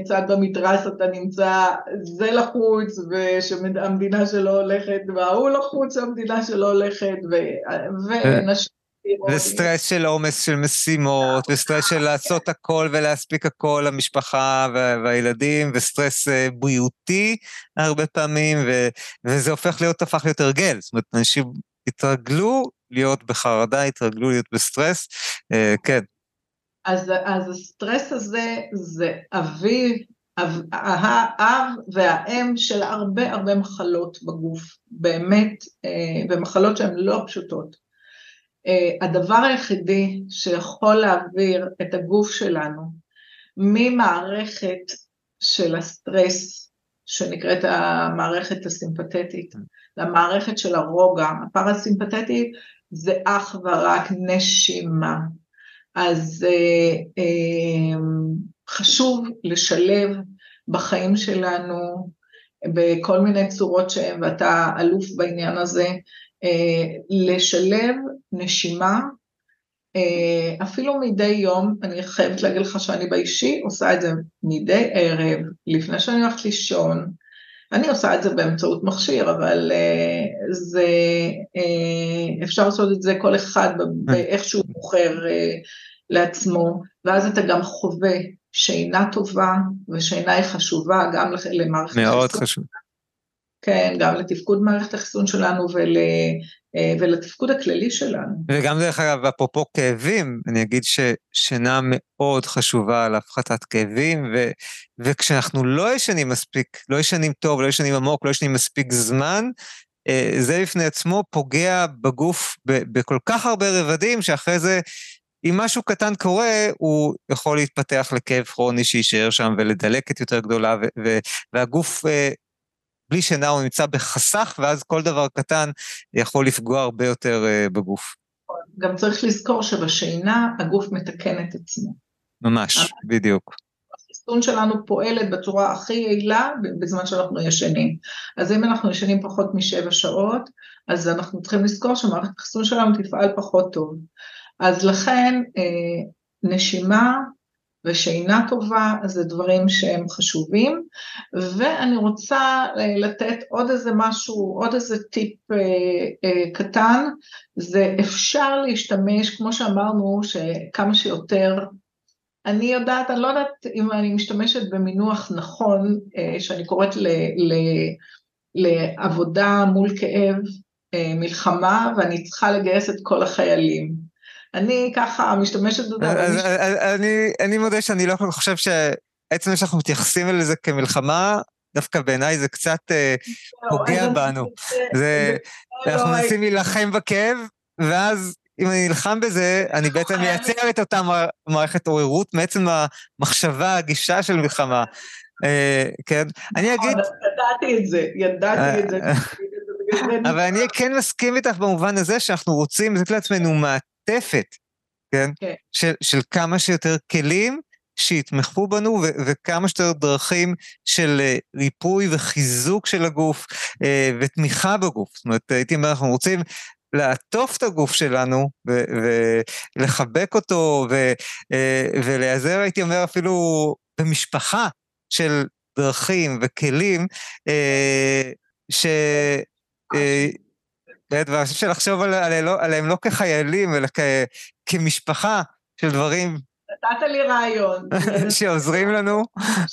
צד 0.06 0.22
במתרס 0.28 0.88
אתה 0.88 1.08
נמצא, 1.08 1.66
זה 2.04 2.32
לחוץ, 2.32 3.00
ושהמדינה 3.12 4.26
שלו 4.26 4.52
הולכת, 4.52 5.02
וההוא 5.16 5.50
לחוץ, 5.50 5.98
המדינה 5.98 6.44
שלו 6.44 6.68
הולכת, 6.68 7.18
ונשים... 8.10 8.76
וסטרס 9.30 9.90
של 9.90 10.06
עומס 10.06 10.42
של 10.42 10.56
משימות, 10.56 11.46
וסטרס 11.50 11.90
של 11.90 12.00
לעשות 12.00 12.50
הכל 12.50 12.90
ולהספיק 12.92 13.46
הכל 13.46 13.84
למשפחה 13.88 14.68
והילדים, 15.04 15.72
וסטרס 15.76 16.28
אה, 16.28 16.48
בריאותי 16.54 17.38
הרבה 17.78 18.08
פעמים, 18.08 18.58
וזה 19.26 19.52
הופך 19.52 19.82
להיות, 19.82 20.02
הפך 20.02 20.22
להיות 20.26 20.40
הרגל. 20.40 20.78
זאת 20.82 20.94
אומרת, 20.94 21.06
אנשים 21.14 21.46
התרגלו 21.88 22.70
להיות 22.92 23.24
בחרדה, 23.24 23.84
התרגלו 23.84 24.30
להיות 24.30 24.46
בסטרס. 24.52 25.08
אה, 25.54 25.76
כן, 25.84 26.00
אז, 26.86 27.12
אז 27.24 27.50
הסטרס 27.50 28.12
הזה 28.12 28.62
זה 28.74 29.14
אבי, 29.34 30.06
אב, 30.40 30.62
האב 30.72 31.70
והאם 31.94 32.58
של 32.58 32.84
הרבה 32.84 33.32
הרבה 33.32 33.56
מחלות 33.56 34.18
בגוף, 34.24 34.62
באמת, 34.92 35.64
אה, 35.86 36.24
ומחלות 36.30 36.78
שהן 36.78 36.94
לא 36.96 37.24
פשוטות. 37.28 37.76
אה, 38.68 39.08
הדבר 39.08 39.36
היחידי 39.36 40.24
שיכול 40.30 40.96
להעביר 40.96 41.70
את 41.82 41.94
הגוף 41.94 42.32
שלנו 42.32 42.82
ממערכת 43.58 44.92
של 45.40 45.76
הסטרס, 45.76 46.72
שנקראת 47.06 47.64
המערכת 47.64 48.66
הסימפתטית, 48.66 49.56
למערכת 49.98 50.58
של 50.58 50.76
הרוגע, 50.76 51.28
הפרסימפתטית, 51.46 52.52
זה 52.92 53.14
אך 53.26 53.56
ורק 53.64 54.08
נשימה. 54.20 55.18
אז 55.96 56.46
אה, 56.50 56.96
אה, 57.18 58.00
חשוב 58.70 59.28
לשלב 59.44 60.10
בחיים 60.68 61.16
שלנו 61.16 62.10
בכל 62.74 63.20
מיני 63.20 63.48
צורות 63.48 63.90
שהן, 63.90 64.24
ואתה 64.24 64.72
אלוף 64.80 65.06
בעניין 65.16 65.58
הזה, 65.58 65.88
אה, 66.44 66.86
לשלב 67.10 67.96
נשימה, 68.32 69.00
אה, 69.96 70.56
אפילו 70.64 71.00
מדי 71.00 71.28
יום, 71.28 71.76
אני 71.84 72.04
חייבת 72.04 72.42
להגיד 72.42 72.62
לך 72.62 72.80
שאני 72.80 73.08
באישי 73.08 73.62
עושה 73.64 73.94
את 73.94 74.02
זה 74.02 74.12
מדי 74.44 74.90
ערב, 74.94 75.40
לפני 75.68 76.00
שאני 76.00 76.22
הולכת 76.22 76.46
לישון, 76.46 77.12
אני 77.72 77.88
עושה 77.88 78.16
את 78.16 78.24
זה 78.24 78.30
באמצעות 78.30 78.84
מכשיר, 78.84 79.32
אבל 79.32 79.72
uh, 79.72 80.54
זה, 80.54 80.88
uh, 81.58 82.44
אפשר 82.44 82.66
לעשות 82.66 82.92
את 82.92 83.02
זה 83.02 83.16
כל 83.22 83.36
אחד 83.36 83.74
באיך 83.96 84.44
שהוא 84.44 84.64
בוחר 84.68 85.20
uh, 85.24 85.68
לעצמו, 86.10 86.82
ואז 87.06 87.26
אתה 87.26 87.42
גם 87.42 87.64
חווה 87.64 88.18
שינה 88.52 89.10
טובה, 89.12 89.54
ושינה 89.90 90.32
היא 90.32 90.44
חשובה 90.44 91.10
גם 91.14 91.34
למערכת 91.52 91.92
החיסון. 91.92 92.04
מאוד 92.04 92.32
חשוב. 92.32 92.64
כן, 93.62 93.96
גם 94.00 94.16
לתפקוד 94.16 94.62
מערכת 94.62 94.94
החיסון 94.94 95.28
שלנו 95.28 95.66
ול, 95.74 95.98
ולתפקוד 97.00 97.52
הכללי 97.52 97.92
שלנו. 97.92 98.36
וגם 98.52 98.80
דרך 98.80 99.00
אגב, 99.00 99.26
אפרופו 99.26 99.66
כאבים, 99.74 100.42
אני 100.48 100.62
אגיד 100.62 100.84
ששינה 100.84 101.80
מאוד 101.84 102.46
חשובה 102.46 103.10
להפחתת 103.10 103.64
כאבים, 103.64 104.32
ו, 104.36 104.52
וכשאנחנו 105.00 105.64
לא 105.64 105.96
ישנים 105.96 106.30
מספיק, 106.30 106.68
לא 106.90 107.00
ישנים 107.00 107.34
טוב, 107.40 107.62
לא 107.62 107.68
ישנים 107.68 107.96
עמוק, 107.96 108.26
לא 108.26 108.30
ישנים 108.30 108.54
מספיק 108.54 108.92
זמן, 108.92 109.46
אה, 110.08 110.32
זה 110.40 110.62
בפני 110.62 110.86
עצמו 110.86 111.24
פוגע 111.30 111.86
בגוף 112.02 112.58
בכל 112.66 113.18
כך 113.26 113.46
הרבה 113.46 113.82
רבדים, 113.82 114.22
שאחרי 114.22 114.60
זה, 114.60 114.80
אם 115.46 115.58
משהו 115.58 115.84
קטן 115.84 116.16
קורה, 116.16 116.68
הוא 116.78 117.16
יכול 117.32 117.58
להתפתח 117.58 118.14
לכאב 118.16 118.44
כרוני 118.44 118.84
שיישאר 118.84 119.30
שם 119.30 119.56
ולדלקת 119.58 120.20
יותר 120.20 120.40
גדולה, 120.40 120.78
והגוף 121.54 122.06
אה, 122.06 122.30
בלי 123.10 123.22
שינה 123.22 123.48
הוא 123.48 123.62
נמצא 123.62 123.86
בחסך, 123.86 124.56
ואז 124.60 124.84
כל 124.84 125.02
דבר 125.02 125.28
קטן 125.34 125.70
יכול 126.14 126.48
לפגוע 126.48 126.82
הרבה 126.82 127.06
יותר 127.06 127.44
uh, 127.44 127.70
בגוף. 127.70 128.16
גם 128.78 128.96
צריך 128.96 129.24
לזכור 129.24 129.62
שבשינה 129.64 130.50
הגוף 130.60 130.92
מתקן 130.92 131.46
את 131.50 131.56
עצמו. 131.56 131.94
ממש. 132.42 132.94
בדיוק. 133.08 133.56
החיסון 133.94 134.42
שלנו 134.42 134.86
פועלת 134.86 135.30
בצורה 135.30 135.72
הכי 135.72 135.94
יעילה 135.94 136.52
בזמן 136.80 137.06
שאנחנו 137.06 137.42
ישנים. 137.42 137.98
אז 138.38 138.52
אם 138.52 138.64
אנחנו 138.64 138.92
ישנים 138.92 139.22
פחות 139.22 139.54
משבע 139.54 139.92
שעות, 139.92 140.50
אז 140.88 141.08
אנחנו 141.08 141.42
צריכים 141.42 141.64
לזכור 141.64 141.96
שמערכת 141.96 142.30
החיסון 142.38 142.66
שלנו 142.66 142.98
תפעל 143.04 143.34
פחות 143.36 143.74
טוב. 143.74 143.98
אז 144.60 144.86
לכן 144.86 145.44
אה, 145.58 146.12
נשימה 146.44 147.18
ושינה 147.86 148.46
טובה, 148.50 148.94
זה 149.06 149.24
דברים 149.24 149.70
שהם 149.70 150.10
חשובים, 150.10 150.84
ואני 151.34 151.96
רוצה 151.96 152.66
אה, 152.78 152.96
לתת 152.98 153.40
עוד 153.50 153.70
איזה 153.70 153.92
משהו, 153.96 154.60
עוד 154.62 154.74
איזה 154.74 155.04
טיפ 155.12 155.52
אה, 155.52 155.58
אה, 156.24 156.52
קטן, 156.54 157.06
זה 157.56 157.96
אפשר 158.00 158.62
להשתמש, 158.62 159.36
כמו 159.36 159.54
שאמרנו, 159.54 160.22
שכמה 160.24 160.94
שיותר, 160.94 161.66
אני 162.46 162.66
יודעת, 162.66 163.10
אני 163.12 163.20
לא 163.20 163.28
יודעת 163.28 163.66
אם 163.76 163.92
אני 163.92 164.14
משתמשת 164.14 164.70
במינוח 164.72 165.32
נכון, 165.36 166.00
אה, 166.18 166.40
שאני 166.40 166.66
קוראת 166.66 166.96
ל, 166.96 167.08
ל, 167.38 167.54
לעבודה 168.56 169.66
מול 169.74 169.98
כאב, 170.00 170.36
אה, 170.94 171.14
מלחמה, 171.16 171.94
ואני 171.98 172.24
צריכה 172.24 172.52
לגייס 172.52 172.90
את 172.90 172.96
כל 173.04 173.24
החיילים. 173.24 174.05
אני 174.56 174.94
ככה 174.96 175.36
משתמשת 175.36 175.84
בזה. 176.00 176.96
אני, 177.40 177.58
מודה 177.58 177.82
שאני 177.82 178.06
לא 178.06 178.16
חושב 178.16 178.56
שעצם 178.56 179.56
שאנחנו 179.56 179.78
מתייחסים 179.78 180.28
לזה 180.28 180.56
כמלחמה, 180.56 181.42
דווקא 181.76 182.02
בעיניי 182.02 182.38
זה 182.38 182.48
קצת 182.48 182.80
אה, 182.92 183.16
לא, 183.64 183.78
פוגע 183.78 184.10
בנו. 184.10 184.46
זה, 184.94 185.38
אנחנו 185.88 186.12
לא, 186.12 186.18
מנסים 186.18 186.42
להילחם 186.42 186.92
בכאב, 186.92 187.38
ואז 187.82 188.36
אם 188.60 188.70
אני 188.70 188.88
נלחם 188.88 189.20
בזה, 189.20 189.66
אני 189.74 189.90
בעצם 189.90 190.20
מייצר 190.20 190.70
את 190.70 190.80
אותה 190.80 191.02
מערכת 191.50 191.88
עוררות 191.88 192.34
מעצם 192.34 192.66
המחשבה, 192.68 193.78
הגישה 193.78 194.24
של 194.24 194.36
מלחמה. 194.36 194.84
אה, 195.46 195.90
כן, 196.06 196.28
אני 196.56 196.76
נכון, 196.76 196.90
אגיד... 196.90 196.98
ידעתי 196.98 197.78
את 197.78 197.86
זה, 197.86 198.08
ידעתי 198.16 198.80
את 198.80 198.90
זה. 198.90 199.00
אבל 200.30 200.40
אני 200.40 200.60
כן 200.74 200.94
מסכים 200.94 201.36
איתך 201.36 201.58
במובן 201.58 201.98
הזה 201.98 202.20
שאנחנו 202.20 202.54
רוצים 202.54 202.96
לתת 202.96 203.12
לעצמנו 203.12 203.54
מעט 203.54 203.82
מעטפת, 204.10 204.46
כן? 205.12 205.30
כן. 205.40 205.54
של, 205.72 205.94
של 206.02 206.20
כמה 206.32 206.60
שיותר 206.60 206.96
כלים 207.12 207.62
שיתמכו 208.00 208.68
בנו 208.68 208.92
ו- 208.92 209.26
וכמה 209.26 209.68
שיותר 209.68 209.92
דרכים 209.92 210.56
של 210.86 211.22
אה, 211.22 211.38
ריפוי 211.56 212.08
וחיזוק 212.12 212.88
של 212.88 213.06
הגוף 213.06 213.46
אה, 213.84 214.12
ותמיכה 214.20 214.78
בגוף. 214.78 215.10
זאת 215.16 215.26
אומרת, 215.26 215.52
הייתי 215.52 215.76
אומר, 215.76 215.90
אנחנו 215.90 216.08
רוצים 216.08 216.40
לעטוף 216.94 217.58
את 217.58 217.64
הגוף 217.64 217.94
שלנו 217.94 218.50
ולחבק 219.78 220.36
אותו 220.36 220.88
ו- 220.90 221.14
אה, 221.54 221.88
ולהיעזר, 222.04 222.60
הייתי 222.60 222.82
אומר, 222.82 223.04
אפילו 223.04 223.76
במשפחה 224.00 224.68
של 225.10 225.44
דרכים 225.78 226.40
וכלים, 226.42 227.08
ש... 228.72 228.86
ואני 231.12 231.46
חושב 231.46 231.56
שלחשוב 231.56 232.02
עליהם 232.02 232.88
לא 232.88 232.98
כחיילים, 233.02 233.76
אלא 233.76 233.88
כמשפחה 234.66 235.42
של 235.82 235.92
דברים 235.92 236.38
נתת 236.72 237.02
לי 237.12 237.22
רעיון. 237.22 237.90
שעוזרים 238.38 238.90
לנו, 238.90 239.24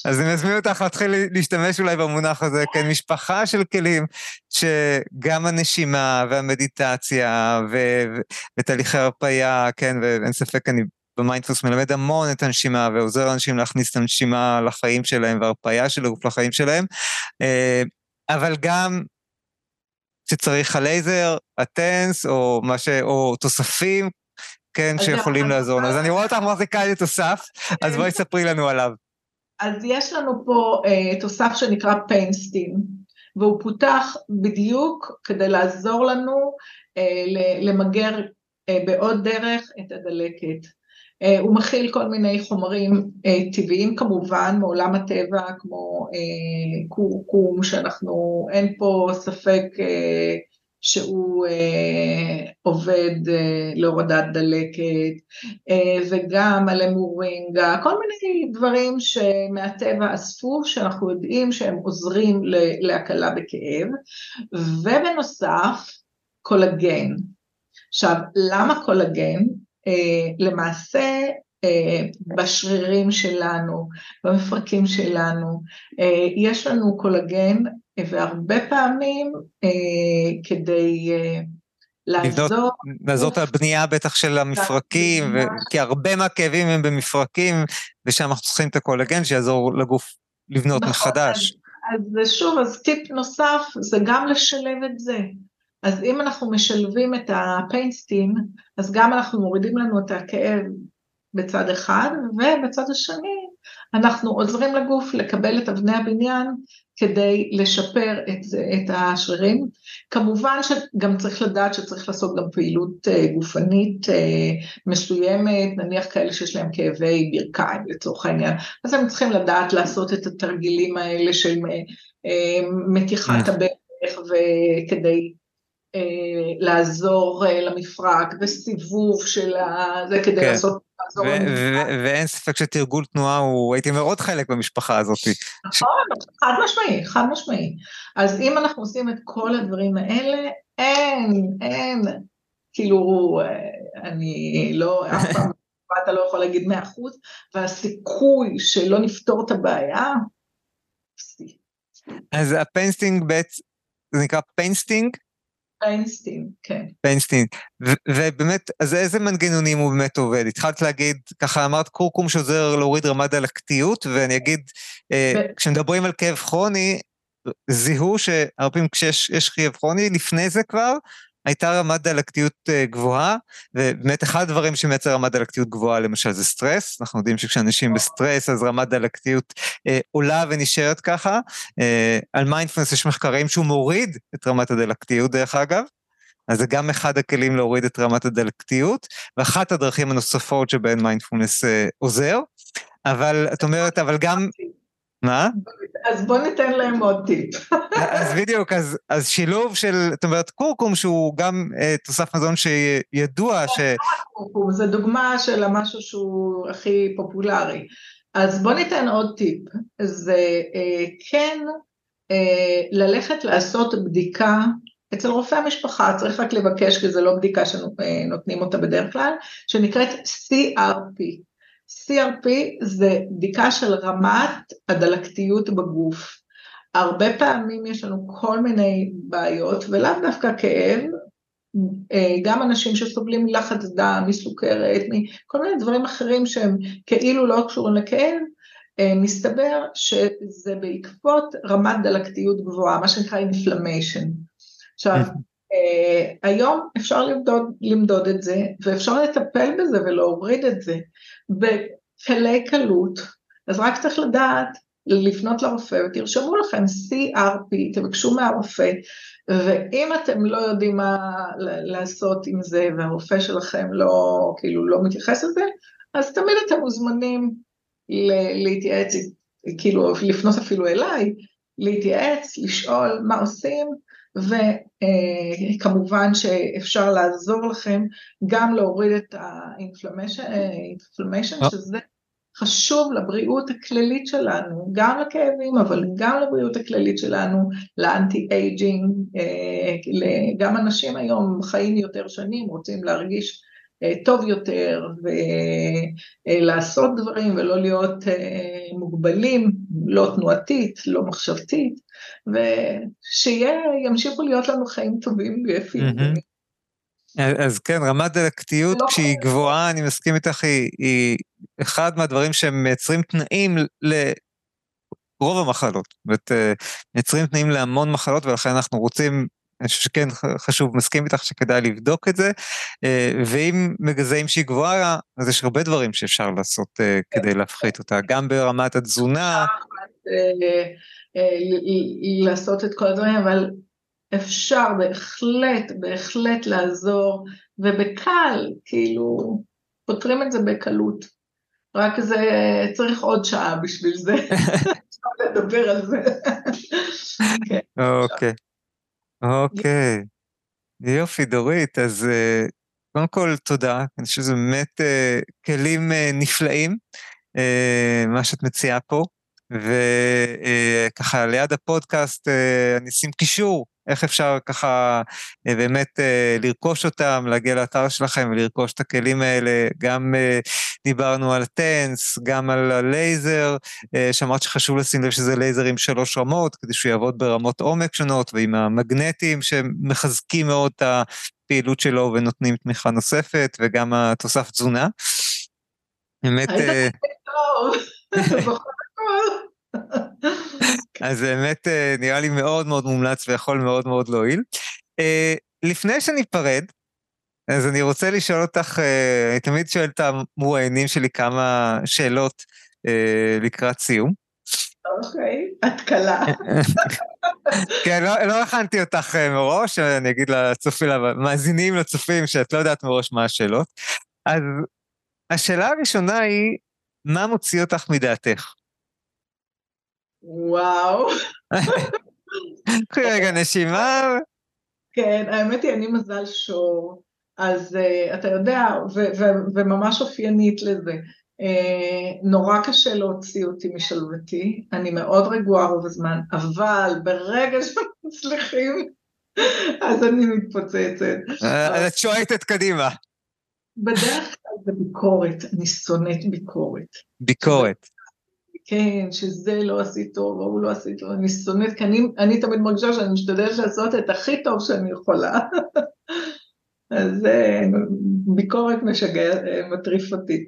אז 0.04 0.20
אני 0.20 0.34
מזמין 0.34 0.56
אותך 0.56 0.80
להתחיל 0.80 1.14
להשתמש 1.30 1.80
אולי 1.80 1.96
במונח 1.96 2.42
הזה, 2.42 2.64
כן, 2.72 2.88
משפחה 2.88 3.46
של 3.46 3.64
כלים, 3.64 4.06
שגם 4.50 5.46
הנשימה 5.46 6.24
והמדיטציה 6.30 7.60
ותהליכי 8.58 8.98
הרפאיה, 8.98 9.68
כן, 9.76 9.96
ואין 10.02 10.32
ספק, 10.32 10.68
אני 10.68 10.82
במיינדפוס 11.18 11.64
מלמד 11.64 11.92
המון 11.92 12.30
את 12.30 12.42
הנשימה 12.42 12.88
ועוזר 12.94 13.26
לאנשים 13.26 13.58
להכניס 13.58 13.90
את 13.90 13.96
הנשימה 13.96 14.60
לחיים 14.66 15.04
שלהם 15.04 15.40
והרפאיה 15.40 15.88
של 15.88 16.04
הגוף 16.04 16.24
לחיים 16.24 16.52
שלהם, 16.52 16.84
אה, 17.42 17.82
אבל 18.28 18.56
גם 18.60 19.02
שצריך 20.30 20.76
הלייזר, 20.76 21.36
הטנס, 21.58 22.26
או, 22.26 22.60
ש... 22.76 22.88
או 22.88 23.36
תוספים, 23.36 24.10
כן, 24.74 24.96
שיכולים 24.98 25.48
לעזור 25.48 25.78
לנו. 25.78 25.88
אז 25.88 25.96
אני 25.96 26.10
רואה 26.10 26.22
אותך 26.22 26.36
מחזיקה 26.42 26.84
לי 26.84 26.96
תוסף, 26.96 27.46
אז 27.82 27.96
בואי 27.96 28.10
ספרי 28.10 28.44
לנו 28.44 28.68
עליו. 28.68 28.92
אז 29.60 29.84
יש 29.84 30.12
לנו 30.12 30.44
פה 30.46 30.82
אה, 30.86 31.20
תוסף 31.20 31.52
שנקרא 31.54 31.94
פיינסטין, 32.08 32.76
והוא 33.36 33.60
פותח 33.62 34.16
בדיוק 34.42 35.20
כדי 35.24 35.48
לעזור 35.48 36.04
לנו 36.04 36.56
אה, 36.98 37.24
למגר 37.60 38.20
אה, 38.68 38.78
בעוד 38.86 39.28
דרך 39.28 39.70
את 39.80 39.92
הדלקת. 39.92 40.68
אה, 41.22 41.40
הוא 41.40 41.54
מכיל 41.54 41.92
כל 41.92 42.08
מיני 42.08 42.44
חומרים 42.48 43.10
אה, 43.26 43.38
טבעיים 43.52 43.96
כמובן 43.96 44.56
מעולם 44.60 44.94
הטבע, 44.94 45.42
כמו 45.58 46.06
אה, 46.14 46.88
קורקום, 46.88 47.62
שאנחנו, 47.62 48.46
אין 48.52 48.74
פה 48.78 49.08
ספק 49.12 49.62
שהוא 50.84 51.46
עובד 52.62 53.14
להורדת 53.74 54.24
דלקת, 54.32 55.14
וגם 56.10 56.68
על 56.68 56.82
אמורינגה, 56.82 57.80
כל 57.82 57.94
מיני 57.98 58.52
דברים 58.52 59.00
שמהטבע 59.00 60.14
אספו, 60.14 60.64
שאנחנו 60.64 61.10
יודעים 61.10 61.52
שהם 61.52 61.76
עוזרים 61.76 62.40
להקלה 62.80 63.30
בכאב, 63.30 63.88
ובנוסף, 64.52 65.90
קולגן. 66.42 67.08
עכשיו, 67.88 68.14
למה 68.50 68.82
קולגן? 68.84 69.42
אה, 69.86 70.28
למעשה, 70.38 71.20
אה, 71.64 72.06
בשרירים 72.26 73.10
שלנו, 73.10 73.88
במפרקים 74.24 74.86
שלנו, 74.86 75.62
אה, 76.00 76.26
יש 76.36 76.66
לנו 76.66 76.96
קולגן 76.96 77.56
והרבה 78.08 78.56
פעמים 78.68 79.32
כדי 80.44 81.10
לעזור... 82.06 82.70
לעזור 83.06 83.32
את 83.32 83.38
הבנייה 83.38 83.86
בטח 83.86 84.14
של 84.14 84.38
המפרקים, 84.38 85.34
ו... 85.34 85.38
כי 85.70 85.80
הרבה 85.80 86.16
מהכאבים 86.16 86.66
הם 86.66 86.82
במפרקים, 86.82 87.54
ושם 88.06 88.24
אנחנו 88.24 88.42
צריכים 88.42 88.68
את 88.68 88.76
הקולגן 88.76 89.24
שיעזור 89.24 89.74
לגוף 89.78 90.14
לבנות 90.48 90.82
נכון, 90.82 90.90
מחדש. 90.90 91.56
אז, 91.94 92.00
אז 92.22 92.32
שוב, 92.32 92.58
אז 92.58 92.82
טיפ 92.82 93.10
נוסף 93.10 93.62
זה 93.80 93.98
גם 94.04 94.26
לשלב 94.26 94.82
את 94.84 94.98
זה. 94.98 95.18
אז 95.82 96.02
אם 96.02 96.20
אנחנו 96.20 96.50
משלבים 96.50 97.14
את 97.14 97.30
הפיינסטין, 97.34 98.34
אז 98.76 98.92
גם 98.92 99.12
אנחנו 99.12 99.40
מורידים 99.40 99.78
לנו 99.78 99.98
את 99.98 100.10
הכאב 100.10 100.62
בצד 101.34 101.68
אחד, 101.68 102.10
ובצד 102.32 102.84
השני 102.90 103.46
אנחנו 103.94 104.30
עוזרים 104.30 104.74
לגוף 104.74 105.14
לקבל 105.14 105.58
את 105.58 105.68
אבני 105.68 105.92
הבניין 105.92 106.46
כדי 106.96 107.50
לשפר 107.52 108.18
את, 108.28 108.40
את 108.74 108.90
השרירים. 108.94 109.66
כמובן 110.10 110.60
שגם 110.62 111.16
צריך 111.16 111.42
לדעת 111.42 111.74
שצריך 111.74 112.08
לעשות 112.08 112.36
גם 112.36 112.44
פעילות 112.52 113.08
אה, 113.08 113.26
גופנית 113.34 114.08
אה, 114.08 114.50
מסוימת, 114.86 115.76
נניח 115.76 116.06
כאלה 116.12 116.32
שיש 116.32 116.56
להם 116.56 116.68
כאבי 116.72 117.30
ברכיים 117.32 117.82
לצורך 117.86 118.26
העניין, 118.26 118.54
אז 118.84 118.94
הם 118.94 119.06
צריכים 119.08 119.30
לדעת 119.30 119.72
לעשות 119.72 120.12
את 120.12 120.26
התרגילים 120.26 120.96
האלה 120.96 121.32
של 121.32 121.58
אה, 122.26 122.60
מתיחת 122.88 123.48
הברך 123.48 124.18
וכדי 124.18 125.32
לעזור 126.58 127.44
למפרק 127.48 128.34
וסיבוב 128.40 129.26
של 129.26 129.52
זה 130.08 130.22
כדי 130.24 130.40
כן. 130.40 130.46
לעשות 130.46 130.82
ואין 132.04 132.26
ספק 132.26 132.56
שתרגול 132.56 133.04
תנועה 133.04 133.38
הוא, 133.38 133.74
הייתי 133.74 133.90
אומר, 133.90 134.00
עוד 134.00 134.20
חלק 134.20 134.50
במשפחה 134.50 134.98
הזאת. 134.98 135.18
נכון, 135.66 135.88
חד 136.40 136.52
משמעי, 136.64 137.04
חד 137.04 137.24
משמעי. 137.30 137.76
אז 138.16 138.40
אם 138.40 138.58
אנחנו 138.58 138.82
עושים 138.82 139.08
את 139.08 139.16
כל 139.24 139.54
הדברים 139.54 139.96
האלה, 139.96 140.50
אין, 140.78 141.56
אין, 141.60 142.02
כאילו, 142.72 143.40
אה, 143.40 144.10
אני 144.10 144.72
לא, 144.74 145.06
אף 145.06 145.32
פעם 145.32 145.50
אתה 146.02 146.12
לא 146.12 146.24
יכול 146.26 146.38
להגיד 146.38 146.68
100%, 146.72 146.74
והסיכוי 147.54 148.58
שלא 148.58 148.98
נפתור 148.98 149.44
את 149.46 149.50
הבעיה. 149.50 150.14
אז 152.32 152.52
ה 152.52 152.59
painsting 152.59 153.24
בעצם, 153.24 153.62
זה 154.14 154.24
נקרא 154.24 154.40
painsting? 154.56 155.16
painsting, 155.84 156.48
כן. 156.62 156.86
painsting. 157.00 157.46
ובאמת, 158.08 158.70
אז 158.80 158.94
איזה 158.94 159.18
מנגנונים 159.18 159.78
הוא 159.78 159.90
באמת 159.90 160.16
עובד? 160.16 160.46
התחלת 160.46 160.82
להגיד, 160.82 161.16
ככה 161.38 161.64
אמרת 161.64 161.88
כורכום 161.88 162.28
שעוזר 162.28 162.76
להוריד 162.76 163.06
רמת 163.06 163.30
דלקתיות, 163.30 164.06
ואני 164.06 164.36
אגיד, 164.36 164.60
אה, 165.12 165.32
כשמדברים 165.56 166.04
על 166.04 166.12
כאב 166.18 166.36
כרוני, 166.36 167.00
זיהו 167.70 168.18
שהרבה 168.18 168.70
פעמים 168.72 168.88
כשיש 168.92 169.48
כאב 169.48 169.72
כרוני, 169.72 170.10
לפני 170.10 170.50
זה 170.50 170.62
כבר, 170.62 170.96
הייתה 171.44 171.80
רמת 171.80 172.00
דלקתיות 172.00 172.52
אה, 172.68 172.86
גבוהה, 172.86 173.36
ובאמת 173.74 174.22
אחד 174.22 174.40
הדברים 174.42 174.76
שמייצר 174.76 175.14
רמת 175.14 175.32
דלקתיות 175.32 175.68
גבוהה 175.68 176.00
למשל 176.00 176.32
זה 176.32 176.44
סטרס, 176.44 177.00
אנחנו 177.00 177.18
יודעים 177.18 177.38
שכשאנשים 177.38 177.94
בסטרס 177.94 178.48
אז 178.48 178.62
רמת 178.62 178.88
דלקתיות 178.88 179.54
אה, 179.88 180.00
עולה 180.10 180.44
ונשארת 180.50 181.00
ככה. 181.00 181.40
אה, 181.80 182.18
על 182.32 182.44
מיינדפלנס 182.44 182.92
יש 182.92 183.06
מחקרים 183.06 183.48
שהוא 183.48 183.64
מוריד 183.66 184.16
את 184.34 184.46
רמת 184.46 184.70
הדלקתיות 184.70 185.30
דרך 185.30 185.54
אגב, 185.54 185.84
אז 186.48 186.58
זה 186.58 186.66
גם 186.66 186.90
אחד 186.90 187.18
הכלים 187.18 187.56
להוריד 187.56 187.84
את 187.84 187.98
רמת 187.98 188.24
הדלקתיות, 188.24 189.06
ואחת 189.36 189.72
הדרכים 189.72 190.10
הנוספות 190.10 190.70
שבהן 190.70 191.00
מיינדפולנס 191.00 191.64
אה, 191.64 191.88
עוזר, 191.98 192.38
אבל 193.06 193.48
את 193.52 193.62
אומרת, 193.62 193.98
אבל 193.98 194.16
גם... 194.16 194.48
מה? 195.22 195.48
אז 196.10 196.26
בוא 196.26 196.38
ניתן 196.38 196.72
להם 196.72 197.02
עוד 197.02 197.26
טיפ. 197.26 197.72
אז 198.18 198.34
בדיוק, 198.36 198.72
אז, 198.72 198.98
אז 199.08 199.28
שילוב 199.28 199.76
של, 199.76 199.94
זאת 200.10 200.24
אומרת, 200.24 200.50
קורקום 200.50 200.94
שהוא 200.94 201.36
גם 201.36 201.68
אה, 201.78 201.96
תוסף 202.04 202.36
מזון 202.36 202.54
שידוע 202.56 203.64
ש... 203.68 203.80
קורקום, 204.32 204.72
זה 204.72 204.86
דוגמה 204.86 205.38
של 205.38 205.64
המשהו 205.64 206.00
שהוא 206.00 206.68
הכי 206.70 207.14
פופולרי. 207.16 207.86
אז 208.34 208.62
בוא 208.62 208.72
ניתן 208.72 209.08
עוד 209.08 209.34
טיפ, 209.36 209.62
זה 210.02 210.62
אה, 210.74 211.04
כן 211.30 211.60
אה, 212.30 212.82
ללכת 212.92 213.44
לעשות 213.44 214.04
בדיקה 214.04 214.60
אצל 215.14 215.28
רופא 215.28 215.54
המשפחה, 215.54 216.16
צריך 216.18 216.40
רק 216.40 216.52
לבקש, 216.52 216.98
כי 216.98 217.10
זו 217.10 217.20
לא 217.20 217.36
בדיקה 217.36 217.66
שנותנים 217.66 218.62
אותה 218.62 218.78
בדרך 218.78 219.12
כלל, 219.12 219.32
שנקראת 219.66 220.08
CRP, 220.08 221.42
CRP 221.92 222.48
זה 222.82 223.20
בדיקה 223.30 223.70
של 223.70 223.94
רמת 223.94 224.72
הדלקתיות 224.88 225.70
בגוף. 225.70 226.42
הרבה 226.94 227.38
פעמים 227.38 227.86
יש 227.86 228.04
לנו 228.04 228.26
כל 228.40 228.60
מיני 228.60 229.12
בעיות, 229.14 229.84
ולאו 229.88 230.10
דווקא 230.22 230.56
כאב, 230.58 231.00
אה, 232.12 232.36
גם 232.42 232.62
אנשים 232.62 232.96
שסובלים 232.96 233.44
מלחץ 233.44 233.84
דם, 233.94 234.24
מסוכרת, 234.26 235.02
מכל 235.10 235.62
מיני 235.62 235.76
דברים 235.80 236.04
אחרים 236.04 236.46
שהם 236.46 236.76
כאילו 237.06 237.46
לא 237.46 237.64
קשורים 237.68 237.94
לכאב, 237.94 238.40
אה, 238.98 239.14
מסתבר 239.16 239.84
שזה 239.94 240.74
בעקבות 240.80 241.54
רמת 241.68 241.96
דלקתיות 242.02 242.60
גבוהה, 242.60 243.00
מה 243.00 243.08
שנקרא 243.08 243.40
inflammation. 243.40 244.26
עכשיו, 244.94 245.20
היום 246.42 246.88
אפשר 246.96 247.26
למדוד, 247.26 247.62
למדוד 247.80 248.28
את 248.28 248.42
זה, 248.42 248.62
ואפשר 248.84 249.22
לטפל 249.22 249.70
בזה 249.78 250.02
ולהוריד 250.02 250.64
את 250.64 250.82
זה. 250.82 250.96
בקלי 251.50 252.64
קלות, 252.64 253.18
אז 253.68 253.80
רק 253.80 254.02
צריך 254.02 254.18
לדעת 254.18 254.68
לפנות 255.06 255.62
לרופא 255.62 256.02
ותרשמו 256.06 256.56
לכם 256.56 256.84
CRP, 256.84 257.94
תבקשו 257.94 258.34
מהרופא, 258.34 258.92
ואם 259.50 260.08
אתם 260.22 260.44
לא 260.44 260.58
יודעים 260.58 260.96
מה 260.96 261.18
לעשות 261.84 262.46
עם 262.46 262.62
זה 262.62 262.88
והרופא 262.98 263.40
שלכם 263.40 263.92
לא, 263.92 264.38
כאילו 264.58 264.86
לא 264.86 264.98
מתייחס 265.02 265.44
לזה, 265.44 265.64
אז 266.14 266.34
תמיד 266.34 266.54
אתם 266.66 266.80
מוזמנים 266.80 267.54
להתייעץ, 268.64 269.12
כאילו 269.78 270.12
לפנות 270.22 270.58
אפילו 270.58 270.86
אליי, 270.86 271.34
להתייעץ, 271.78 272.58
לשאול 272.58 273.20
מה 273.28 273.40
עושים, 273.40 273.86
וכמובן 275.76 276.34
שאפשר 276.34 277.12
לעזור 277.12 277.66
לכם 277.66 278.02
גם 278.46 278.74
להוריד 278.74 279.12
את 279.12 279.34
ה 279.38 279.54
inflammation, 279.54 281.62
אה, 281.62 281.70
שזה 281.70 281.98
חשוב 282.56 283.12
לבריאות 283.12 283.70
הכללית 283.70 284.26
שלנו, 284.26 284.88
גם 284.92 285.20
לכאבים, 285.20 285.76
אבל 285.80 286.04
גם 286.16 286.42
לבריאות 286.42 286.76
הכללית 286.76 287.18
שלנו, 287.18 287.68
ל 287.98 288.48
anti-aging, 288.50 289.14
אה, 289.36 289.96
גם 290.58 290.76
אנשים 290.76 291.16
היום 291.16 291.62
חיים 291.62 291.96
יותר 291.96 292.28
שנים, 292.28 292.66
רוצים 292.66 293.04
להרגיש 293.04 293.62
טוב 294.24 294.48
יותר 294.48 295.08
ולעשות 296.46 297.10
דברים 297.16 297.56
ולא 297.56 297.80
להיות 297.80 298.28
אה, 298.28 298.98
מוגבלים, 298.98 299.72
לא 300.06 300.32
תנועתית, 300.36 301.06
לא 301.06 301.22
מחשבתית, 301.22 301.94
ושימשיכו 303.32 304.42
להיות 304.42 304.68
לנו 304.68 304.86
חיים 304.86 305.18
טובים 305.22 305.64
ויפים. 305.66 306.04
אז 307.38 307.78
כן, 307.78 307.98
רמת 308.02 308.32
דלקתיות 308.32 309.00
לא 309.00 309.06
כשהיא 309.06 309.36
גבוהה, 309.40 309.90
אני 309.90 310.02
מסכים 310.02 310.34
איתך, 310.34 310.64
היא, 310.64 310.90
היא 310.98 311.36
אחד 311.80 312.12
מהדברים 312.16 312.52
שמייצרים 312.52 313.22
תנאים 313.22 313.76
לרוב 314.02 315.66
המחלות. 315.66 316.04
זאת 316.10 316.24
אומרת, 316.26 316.52
אה, 316.52 316.72
מייצרים 317.14 317.46
תנאים 317.46 317.70
להמון 317.70 318.12
מחלות, 318.12 318.46
ולכן 318.46 318.70
אנחנו 318.70 318.98
רוצים 318.98 319.46
אני 319.82 319.88
חושב 319.88 320.00
שכן 320.00 320.28
חשוב, 320.58 320.96
מסכים 320.96 321.24
איתך 321.24 321.44
שכדאי 321.44 321.80
לבדוק 321.80 322.28
את 322.28 322.36
זה, 322.36 322.50
אה, 323.04 323.32
ואם 323.46 323.94
מגזעים 324.00 324.48
שהיא 324.48 324.64
גבוהה, 324.64 325.18
אז 325.38 325.48
יש 325.48 325.64
הרבה 325.64 325.82
דברים 325.82 326.12
שאפשר 326.12 326.50
לעשות 326.50 326.88
אה, 327.00 327.20
כדי 327.30 327.54
להפחית 327.54 327.98
אותה, 327.98 328.20
גם 328.28 328.48
ברמת 328.48 328.96
התזונה. 328.96 329.66
לעשות 332.44 332.84
את 332.84 332.90
כל 332.94 333.06
הדברים, 333.06 333.34
אבל 333.34 333.70
אפשר 334.34 334.86
בהחלט, 334.98 335.92
בהחלט 336.00 336.66
לעזור, 336.66 337.44
ובקל, 337.78 338.72
כאילו, 338.84 339.62
פותרים 340.06 340.42
את 340.42 340.52
זה 340.52 340.58
בקלות. 340.66 341.24
רק 341.94 342.20
זה, 342.20 342.36
צריך 342.94 343.22
עוד 343.22 343.44
שעה 343.44 343.76
בשביל 343.76 344.14
זה, 344.14 344.34
אפשר 345.08 345.28
לדבר 345.44 345.90
על 345.90 346.06
זה. 346.06 346.22
כן, 347.68 348.02
אוקיי, 348.02 348.52
אוקיי. 349.42 350.24
יופי, 351.00 351.44
דורית, 351.44 351.98
אז 351.98 352.24
אה, 352.24 352.66
קודם 353.12 353.26
כל 353.26 353.56
תודה, 353.64 354.04
אני 354.18 354.26
חושב 354.26 354.42
שזה 354.42 354.54
באמת 354.54 355.00
אה, 355.00 355.40
כלים 355.66 356.12
אה, 356.12 356.30
נפלאים, 356.34 356.96
מה 358.28 358.44
שאת 358.44 358.62
מציעה 358.62 359.00
פה, 359.00 359.24
וככה 359.72 361.46
ליד 361.46 361.72
הפודקאסט 361.72 362.48
אני 363.00 363.08
אשים 363.10 363.30
קישור 363.30 363.86
איך 364.08 364.24
אפשר 364.24 364.58
ככה 364.66 365.22
אה, 365.68 365.74
באמת 365.74 366.20
אה, 366.20 366.56
לרכוש 366.62 367.04
אותם, 367.04 367.44
להגיע 367.48 367.74
לאתר 367.74 368.08
שלכם 368.08 368.48
ולרכוש 368.52 368.92
את 368.92 369.00
הכלים 369.00 369.42
האלה. 369.42 369.88
גם 369.98 370.34
אה, 370.34 370.60
דיברנו 371.04 371.52
על 371.52 371.64
טנס, 371.66 372.38
גם 372.42 372.70
על 372.70 372.92
הלייזר, 372.92 373.76
שאמרת 374.32 374.62
שחשוב 374.62 374.96
לשים 374.96 375.22
לב 375.22 375.30
שזה 375.30 375.56
לייזר 375.56 375.84
עם 375.84 375.96
שלוש 375.96 376.38
רמות, 376.38 376.76
כדי 376.76 376.94
שהוא 376.94 377.10
יעבוד 377.10 377.38
ברמות 377.38 377.80
עומק 377.80 378.14
שונות, 378.14 378.50
ועם 378.54 378.74
המגנטים 378.74 379.62
שמחזקים 379.62 380.66
מאוד 380.66 380.92
את 380.96 381.02
הפעילות 381.02 382.00
שלו 382.00 382.32
ונותנים 382.34 382.76
תמיכה 382.76 383.10
נוספת, 383.10 383.76
וגם 383.80 384.12
התוסף 384.12 384.70
תזונה. 384.70 385.08
באמת... 386.42 386.70
היית 386.70 387.14
בכל 388.52 388.72
הכל. 388.72 389.71
אז 391.20 391.40
באמת 391.40 391.88
אה, 391.88 392.14
נראה 392.18 392.40
לי 392.40 392.48
מאוד 392.48 392.86
מאוד 392.86 393.04
מומלץ 393.04 393.48
ויכול 393.48 393.78
מאוד 393.78 394.08
מאוד 394.08 394.28
להועיל. 394.28 394.62
אה, 395.20 395.54
לפני 395.82 396.20
שניפרד, 396.20 396.84
אז 397.70 397.86
אני 397.86 398.02
רוצה 398.02 398.30
לשאול 398.30 398.62
אותך, 398.62 398.98
אה, 398.98 399.50
אני 399.50 399.60
תמיד 399.60 399.88
שואל 399.88 400.04
את 400.14 400.20
המרואיינים 400.20 401.08
שלי 401.08 401.30
כמה 401.30 401.98
שאלות 402.04 402.64
לקראת 403.60 404.00
סיום. 404.00 404.32
אוקיי, 405.24 405.68
את 405.86 406.00
קלה. 406.00 406.44
כן, 408.04 408.22
לא, 408.24 408.42
לא 408.42 408.62
הכנתי 408.62 409.00
אותך 409.00 409.36
מראש, 409.36 409.98
אני 409.98 410.30
אגיד 410.30 410.50
לצופים, 410.50 411.08
למאזינים, 411.08 411.94
לצופים, 411.96 412.46
שאת 412.46 412.72
לא 412.72 412.78
יודעת 412.78 413.04
מראש 413.04 413.32
מה 413.32 413.44
השאלות. 413.44 413.86
אז 414.46 414.62
השאלה 415.50 415.88
הראשונה 415.88 416.38
היא, 416.38 416.78
מה 417.24 417.46
מוציא 417.46 417.80
אותך 417.80 418.10
מדעתך? 418.10 418.72
וואו. 420.42 421.28
קחי 423.08 423.22
רגע 423.24 423.52
נשימה. 423.52 424.38
כן, 425.12 425.46
האמת 425.48 425.82
היא, 425.82 425.92
אני 425.92 426.06
מזל 426.06 426.46
שור, 426.46 427.22
אז 427.58 427.96
uh, 427.96 428.34
אתה 428.34 428.48
יודע, 428.48 428.86
וממש 429.74 430.20
אופיינית 430.20 430.82
לזה. 430.82 431.12
Uh, 431.62 432.40
נורא 432.42 432.78
קשה 432.84 433.14
להוציא 433.14 433.64
אותי 433.64 433.88
משלוותי, 433.94 434.84
אני 434.92 435.10
מאוד 435.10 435.52
רגועה 435.52 435.86
רוב 435.86 436.06
הזמן, 436.06 436.40
אבל 436.52 437.12
ברגע 437.24 437.78
שמצליחים, 437.82 439.08
אז 440.02 440.24
אני 440.24 440.46
מתפוצצת. 440.46 441.36
אה, 441.62 441.96
אז 441.96 442.12
את 442.12 442.18
שועטת 442.18 442.64
קדימה. 442.64 443.08
בדרך 443.96 444.56
כלל 444.62 444.76
זה 444.84 444.92
ביקורת, 444.92 445.64
אני 445.72 445.86
שונאת 445.86 446.50
ביקורת. 446.50 447.08
ביקורת. 447.40 448.06
כן, 448.84 449.32
שזה 449.32 449.84
לא 449.84 450.00
עשית 450.00 450.34
טוב, 450.34 450.60
או 450.60 450.64
הוא 450.64 450.80
לא 450.80 450.90
עשית 450.90 451.18
טוב, 451.18 451.30
אני 451.30 451.48
שונאת, 451.48 451.92
כי 451.98 452.04
אני, 452.04 452.20
אני 452.38 452.60
תמיד 452.60 452.80
מרגישה 452.80 453.12
שאני 453.12 453.32
משתדלת 453.32 453.78
לעשות 453.78 454.14
את 454.14 454.30
הכי 454.30 454.62
טוב 454.62 454.80
שאני 454.80 455.10
יכולה. 455.10 455.60
אז 457.10 457.46
ביקורת 458.54 458.98
משגע, 459.02 459.54
מטריף 459.92 460.32
אותי. 460.32 460.66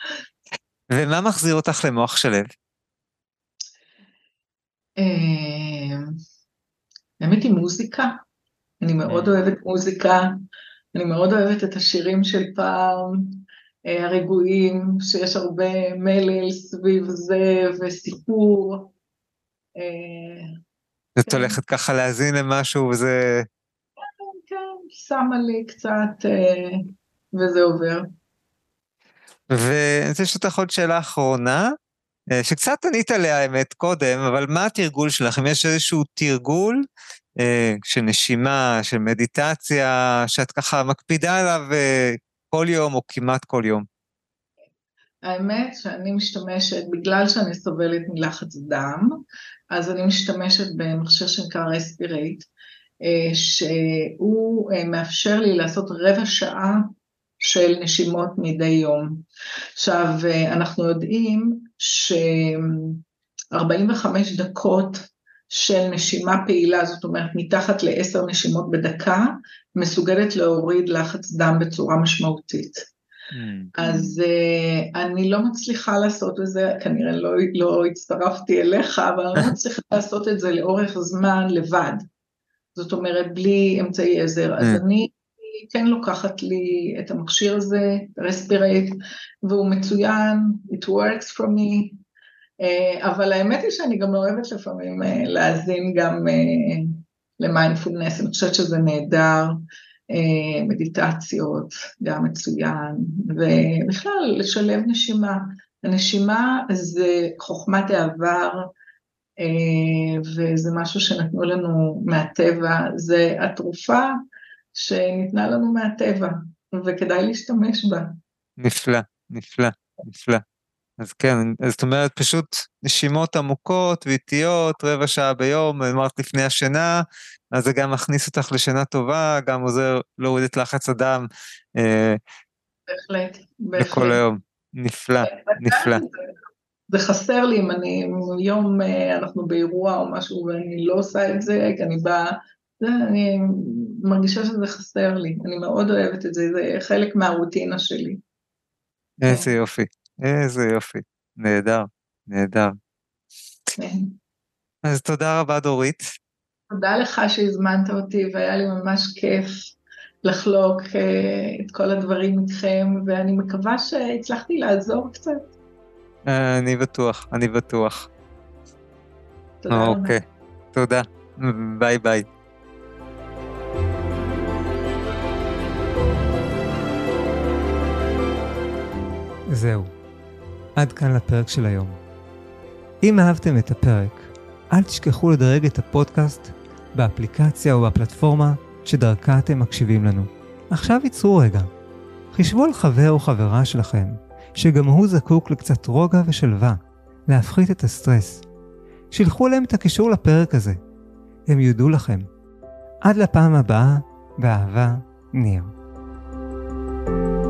ומה 0.92 1.20
מחזיר 1.20 1.54
אותך 1.54 1.84
למוח 1.84 2.16
שלו? 2.16 2.36
האמת 7.20 7.42
היא 7.42 7.52
מוזיקה. 7.52 8.04
אני 8.82 8.92
מאוד 8.92 9.28
אה. 9.28 9.34
אוהבת 9.34 9.58
מוזיקה, 9.64 10.20
אני 10.94 11.04
מאוד 11.04 11.32
אוהבת 11.32 11.64
את 11.64 11.76
השירים 11.76 12.24
של 12.24 12.42
פעם. 12.54 13.41
אה, 13.86 14.04
הרגועים, 14.06 14.82
שיש 15.00 15.36
הרבה 15.36 15.94
מלל 15.94 16.50
סביב 16.50 17.04
זה 17.08 17.62
וסיפור. 17.80 18.92
אה, 19.76 20.44
את 21.18 21.30
כן. 21.30 21.36
הולכת 21.36 21.64
ככה 21.64 21.92
להאזין 21.92 22.34
למשהו 22.34 22.88
וזה... 22.88 23.42
כן, 23.96 24.02
כן, 24.46 24.88
שמה 24.88 25.38
לי 25.38 25.64
קצת 25.66 26.24
אה, 26.24 26.78
וזה 27.34 27.62
עובר. 27.62 28.00
ואני 29.50 30.08
רוצה 30.08 30.22
לשאול 30.22 30.40
אותך 30.44 30.58
עוד 30.58 30.70
שאלה 30.70 30.98
אחרונה, 30.98 31.70
שקצת 32.42 32.84
ענית 32.84 33.10
עליה 33.10 33.38
האמת 33.38 33.74
קודם, 33.74 34.18
אבל 34.18 34.46
מה 34.48 34.66
התרגול 34.66 35.10
שלך? 35.10 35.38
אם 35.38 35.46
יש 35.46 35.66
איזשהו 35.66 36.02
תרגול 36.14 36.82
של 37.84 38.00
נשימה, 38.00 38.80
של 38.82 38.98
מדיטציה, 38.98 40.24
שאת 40.26 40.52
ככה 40.52 40.82
מקפידה 40.82 41.40
עליו 41.40 41.60
כל 42.56 42.66
יום 42.68 42.94
או 42.94 43.02
כמעט 43.08 43.44
כל 43.44 43.62
יום? 43.66 43.84
האמת 45.22 45.74
שאני 45.74 46.12
משתמשת, 46.12 46.84
בגלל 46.90 47.28
שאני 47.28 47.54
סובלת 47.54 48.02
מלחץ 48.08 48.56
דם, 48.56 49.08
אז 49.70 49.90
אני 49.90 50.06
משתמשת 50.06 50.66
במכשיר 50.76 51.26
שנקרא 51.26 51.64
רספירייט, 51.64 52.44
אה, 53.02 53.30
שהוא 53.34 54.72
אה, 54.72 54.84
מאפשר 54.84 55.40
לי 55.40 55.56
לעשות 55.56 55.84
רבע 55.90 56.26
שעה 56.26 56.74
של 57.38 57.78
נשימות 57.80 58.30
מדי 58.38 58.66
יום. 58.66 59.16
עכשיו, 59.72 60.14
אה, 60.24 60.52
אנחנו 60.52 60.88
יודעים 60.88 61.58
ש-45 61.78 63.56
דקות 64.36 65.11
של 65.54 65.88
נשימה 65.90 66.36
פעילה, 66.46 66.84
זאת 66.84 67.04
אומרת 67.04 67.30
מתחת 67.34 67.82
לעשר 67.82 68.26
נשימות 68.26 68.70
בדקה, 68.70 69.26
מסוגלת 69.76 70.36
להוריד 70.36 70.88
לחץ 70.88 71.32
דם 71.32 71.56
בצורה 71.60 71.96
משמעותית. 71.96 72.72
Mm. 72.76 73.34
אז 73.78 74.22
uh, 74.24 74.98
אני 74.98 75.30
לא 75.30 75.38
מצליחה 75.42 75.98
לעשות 75.98 76.40
את 76.40 76.46
זה, 76.46 76.72
כנראה 76.80 77.12
לא, 77.12 77.30
לא 77.54 77.86
הצטרפתי 77.86 78.60
אליך, 78.60 78.98
אבל 78.98 79.26
אני 79.26 79.46
לא 79.46 79.50
מצליחה 79.52 79.82
לעשות 79.92 80.28
את 80.28 80.40
זה 80.40 80.52
לאורך 80.52 80.98
זמן 80.98 81.46
לבד. 81.50 81.92
זאת 82.76 82.92
אומרת, 82.92 83.34
בלי 83.34 83.80
אמצעי 83.80 84.20
עזר. 84.20 84.54
אז 84.58 84.74
mm. 84.74 84.82
אני 84.84 85.08
כן 85.70 85.86
לוקחת 85.86 86.42
לי 86.42 86.96
את 87.00 87.10
המכשיר 87.10 87.56
הזה, 87.56 87.98
רספירייט, 88.18 88.94
והוא 89.42 89.70
מצוין, 89.70 90.38
it 90.72 90.84
works 90.88 91.28
for 91.36 91.46
me, 91.46 92.01
אבל 93.00 93.32
האמת 93.32 93.62
היא 93.62 93.70
שאני 93.70 93.98
גם 93.98 94.14
אוהבת 94.14 94.52
לפעמים 94.52 95.02
uh, 95.02 95.06
להאזין 95.24 95.94
גם 95.96 96.26
uh, 96.26 96.86
למיינדפולנס, 97.40 98.20
אני 98.20 98.28
חושבת 98.28 98.54
שזה 98.54 98.78
נהדר. 98.78 99.44
מדיטציות, 100.68 101.74
גם 102.02 102.24
מצוין, 102.24 102.96
ובכלל 103.28 104.34
לשלב 104.38 104.82
נשימה. 104.86 105.38
הנשימה 105.84 106.60
זה 106.72 107.28
חוכמת 107.40 107.90
העבר, 107.90 108.50
אה, 109.38 110.20
וזה 110.20 110.70
משהו 110.74 111.00
שנתנו 111.00 111.42
לנו 111.42 112.02
מהטבע, 112.04 112.78
זה 112.96 113.36
התרופה 113.40 114.02
שניתנה 114.74 115.48
לנו 115.50 115.72
מהטבע, 115.72 116.28
וכדאי 116.86 117.26
להשתמש 117.26 117.84
בה. 117.90 118.00
נפלא, 118.58 118.98
נפלא, 119.30 119.68
נפלא. 120.06 120.38
אז 120.98 121.12
כן, 121.12 121.36
זאת 121.68 121.82
אומרת 121.82 122.12
פשוט 122.16 122.56
נשימות 122.82 123.36
עמוקות 123.36 124.06
ואיטיות, 124.06 124.84
רבע 124.84 125.06
שעה 125.06 125.34
ביום, 125.34 125.82
אמרת 125.82 126.18
לפני 126.18 126.42
השינה, 126.42 127.02
אז 127.52 127.64
זה 127.64 127.72
גם 127.72 127.90
מכניס 127.90 128.26
אותך 128.26 128.52
לשינה 128.52 128.84
טובה, 128.84 129.38
גם 129.46 129.62
עוזר 129.62 130.00
להוריד 130.18 130.44
את 130.44 130.56
לחץ 130.56 130.88
הדם. 130.88 131.26
אה, 131.76 132.14
בהחלט, 132.88 133.38
בהחלט. 133.58 133.86
לכל 133.86 134.12
היום. 134.12 134.38
נפלא, 134.74 135.20
נפלא. 135.60 135.96
זה 136.88 136.98
חסר 136.98 137.44
לי 137.44 137.60
אם 137.60 137.70
אני, 137.70 138.10
יום 138.40 138.80
אה, 138.80 139.18
אנחנו 139.18 139.46
באירוע 139.46 139.96
או 139.96 140.10
משהו 140.10 140.44
ואני 140.44 140.86
לא 140.86 140.94
עושה 140.94 141.34
את 141.34 141.42
זה, 141.42 141.72
כי 141.76 141.82
אני 141.82 141.96
באה, 141.96 142.30
אני 143.08 143.38
מרגישה 144.02 144.44
שזה 144.44 144.66
חסר 144.66 145.14
לי, 145.14 145.38
אני 145.46 145.58
מאוד 145.58 145.90
אוהבת 145.90 146.26
את 146.26 146.34
זה, 146.34 146.48
זה 146.52 146.76
חלק 146.80 147.16
מהרוטינה 147.16 147.78
שלי. 147.78 148.16
איזה 149.22 149.52
יופי, 149.52 149.84
איזה 150.22 150.62
יופי, 150.72 150.98
נהדר, 151.36 151.84
נהדר. 152.26 152.68
כן. 153.66 153.98
אז 154.82 155.02
תודה 155.02 155.40
רבה 155.40 155.60
דורית. 155.60 156.02
תודה 156.70 156.96
לך 156.96 157.20
שהזמנת 157.28 157.90
אותי 157.90 158.30
והיה 158.34 158.56
לי 158.56 158.64
ממש 158.66 159.00
כיף 159.20 159.46
לחלוק 160.24 160.82
אה, 160.94 161.64
את 161.66 161.70
כל 161.70 161.90
הדברים 161.90 162.38
איתכם, 162.40 162.86
ואני 163.06 163.32
מקווה 163.32 163.78
שהצלחתי 163.78 164.58
לעזור 164.58 165.12
קצת. 165.12 165.56
אני 166.26 166.76
בטוח, 166.76 167.28
אני 167.32 167.48
בטוח. 167.48 168.08
תודה 169.60 169.76
רבה. 169.76 170.00
אוקיי, 170.00 170.20
תודה. 170.72 171.02
ביי 171.78 171.98
ביי. 171.98 172.22
זהו, 179.50 179.84
עד 180.76 180.92
כאן 180.92 181.12
לפרק 181.12 181.48
של 181.48 181.66
היום. 181.66 181.86
אם 183.02 183.20
אהבתם 183.20 183.58
את 183.58 183.70
הפרק, 183.70 184.20
אל 184.72 184.82
תשכחו 184.82 185.30
לדרג 185.30 185.66
את 185.66 185.78
הפודקאסט 185.78 186.50
באפליקציה 186.94 187.74
או 187.74 187.82
בפלטפורמה 187.82 188.52
שדרכה 188.84 189.38
אתם 189.38 189.58
מקשיבים 189.58 190.04
לנו. 190.04 190.22
עכשיו 190.70 191.00
ייצרו 191.04 191.36
רגע. 191.36 191.60
חישבו 192.32 192.64
על 192.64 192.72
חבר 192.72 193.10
או 193.10 193.18
חברה 193.18 193.64
שלכם, 193.64 194.06
שגם 194.54 194.86
הוא 194.86 195.06
זקוק 195.06 195.50
לקצת 195.50 195.86
רוגע 195.86 196.22
ושלווה, 196.26 196.74
להפחית 197.28 197.70
את 197.70 197.84
הסטרס. 197.84 198.40
שילחו 199.10 199.48
להם 199.48 199.64
את 199.64 199.74
הקישור 199.74 200.10
לפרק 200.10 200.54
הזה. 200.54 200.72
הם 201.48 201.60
יודו 201.60 201.88
לכם. 201.88 202.20
עד 203.00 203.16
לפעם 203.16 203.54
הבאה, 203.54 203.96
באהבה, 204.38 204.94
ניר. 205.32 205.62
thank 207.04 207.08
you 207.08 207.41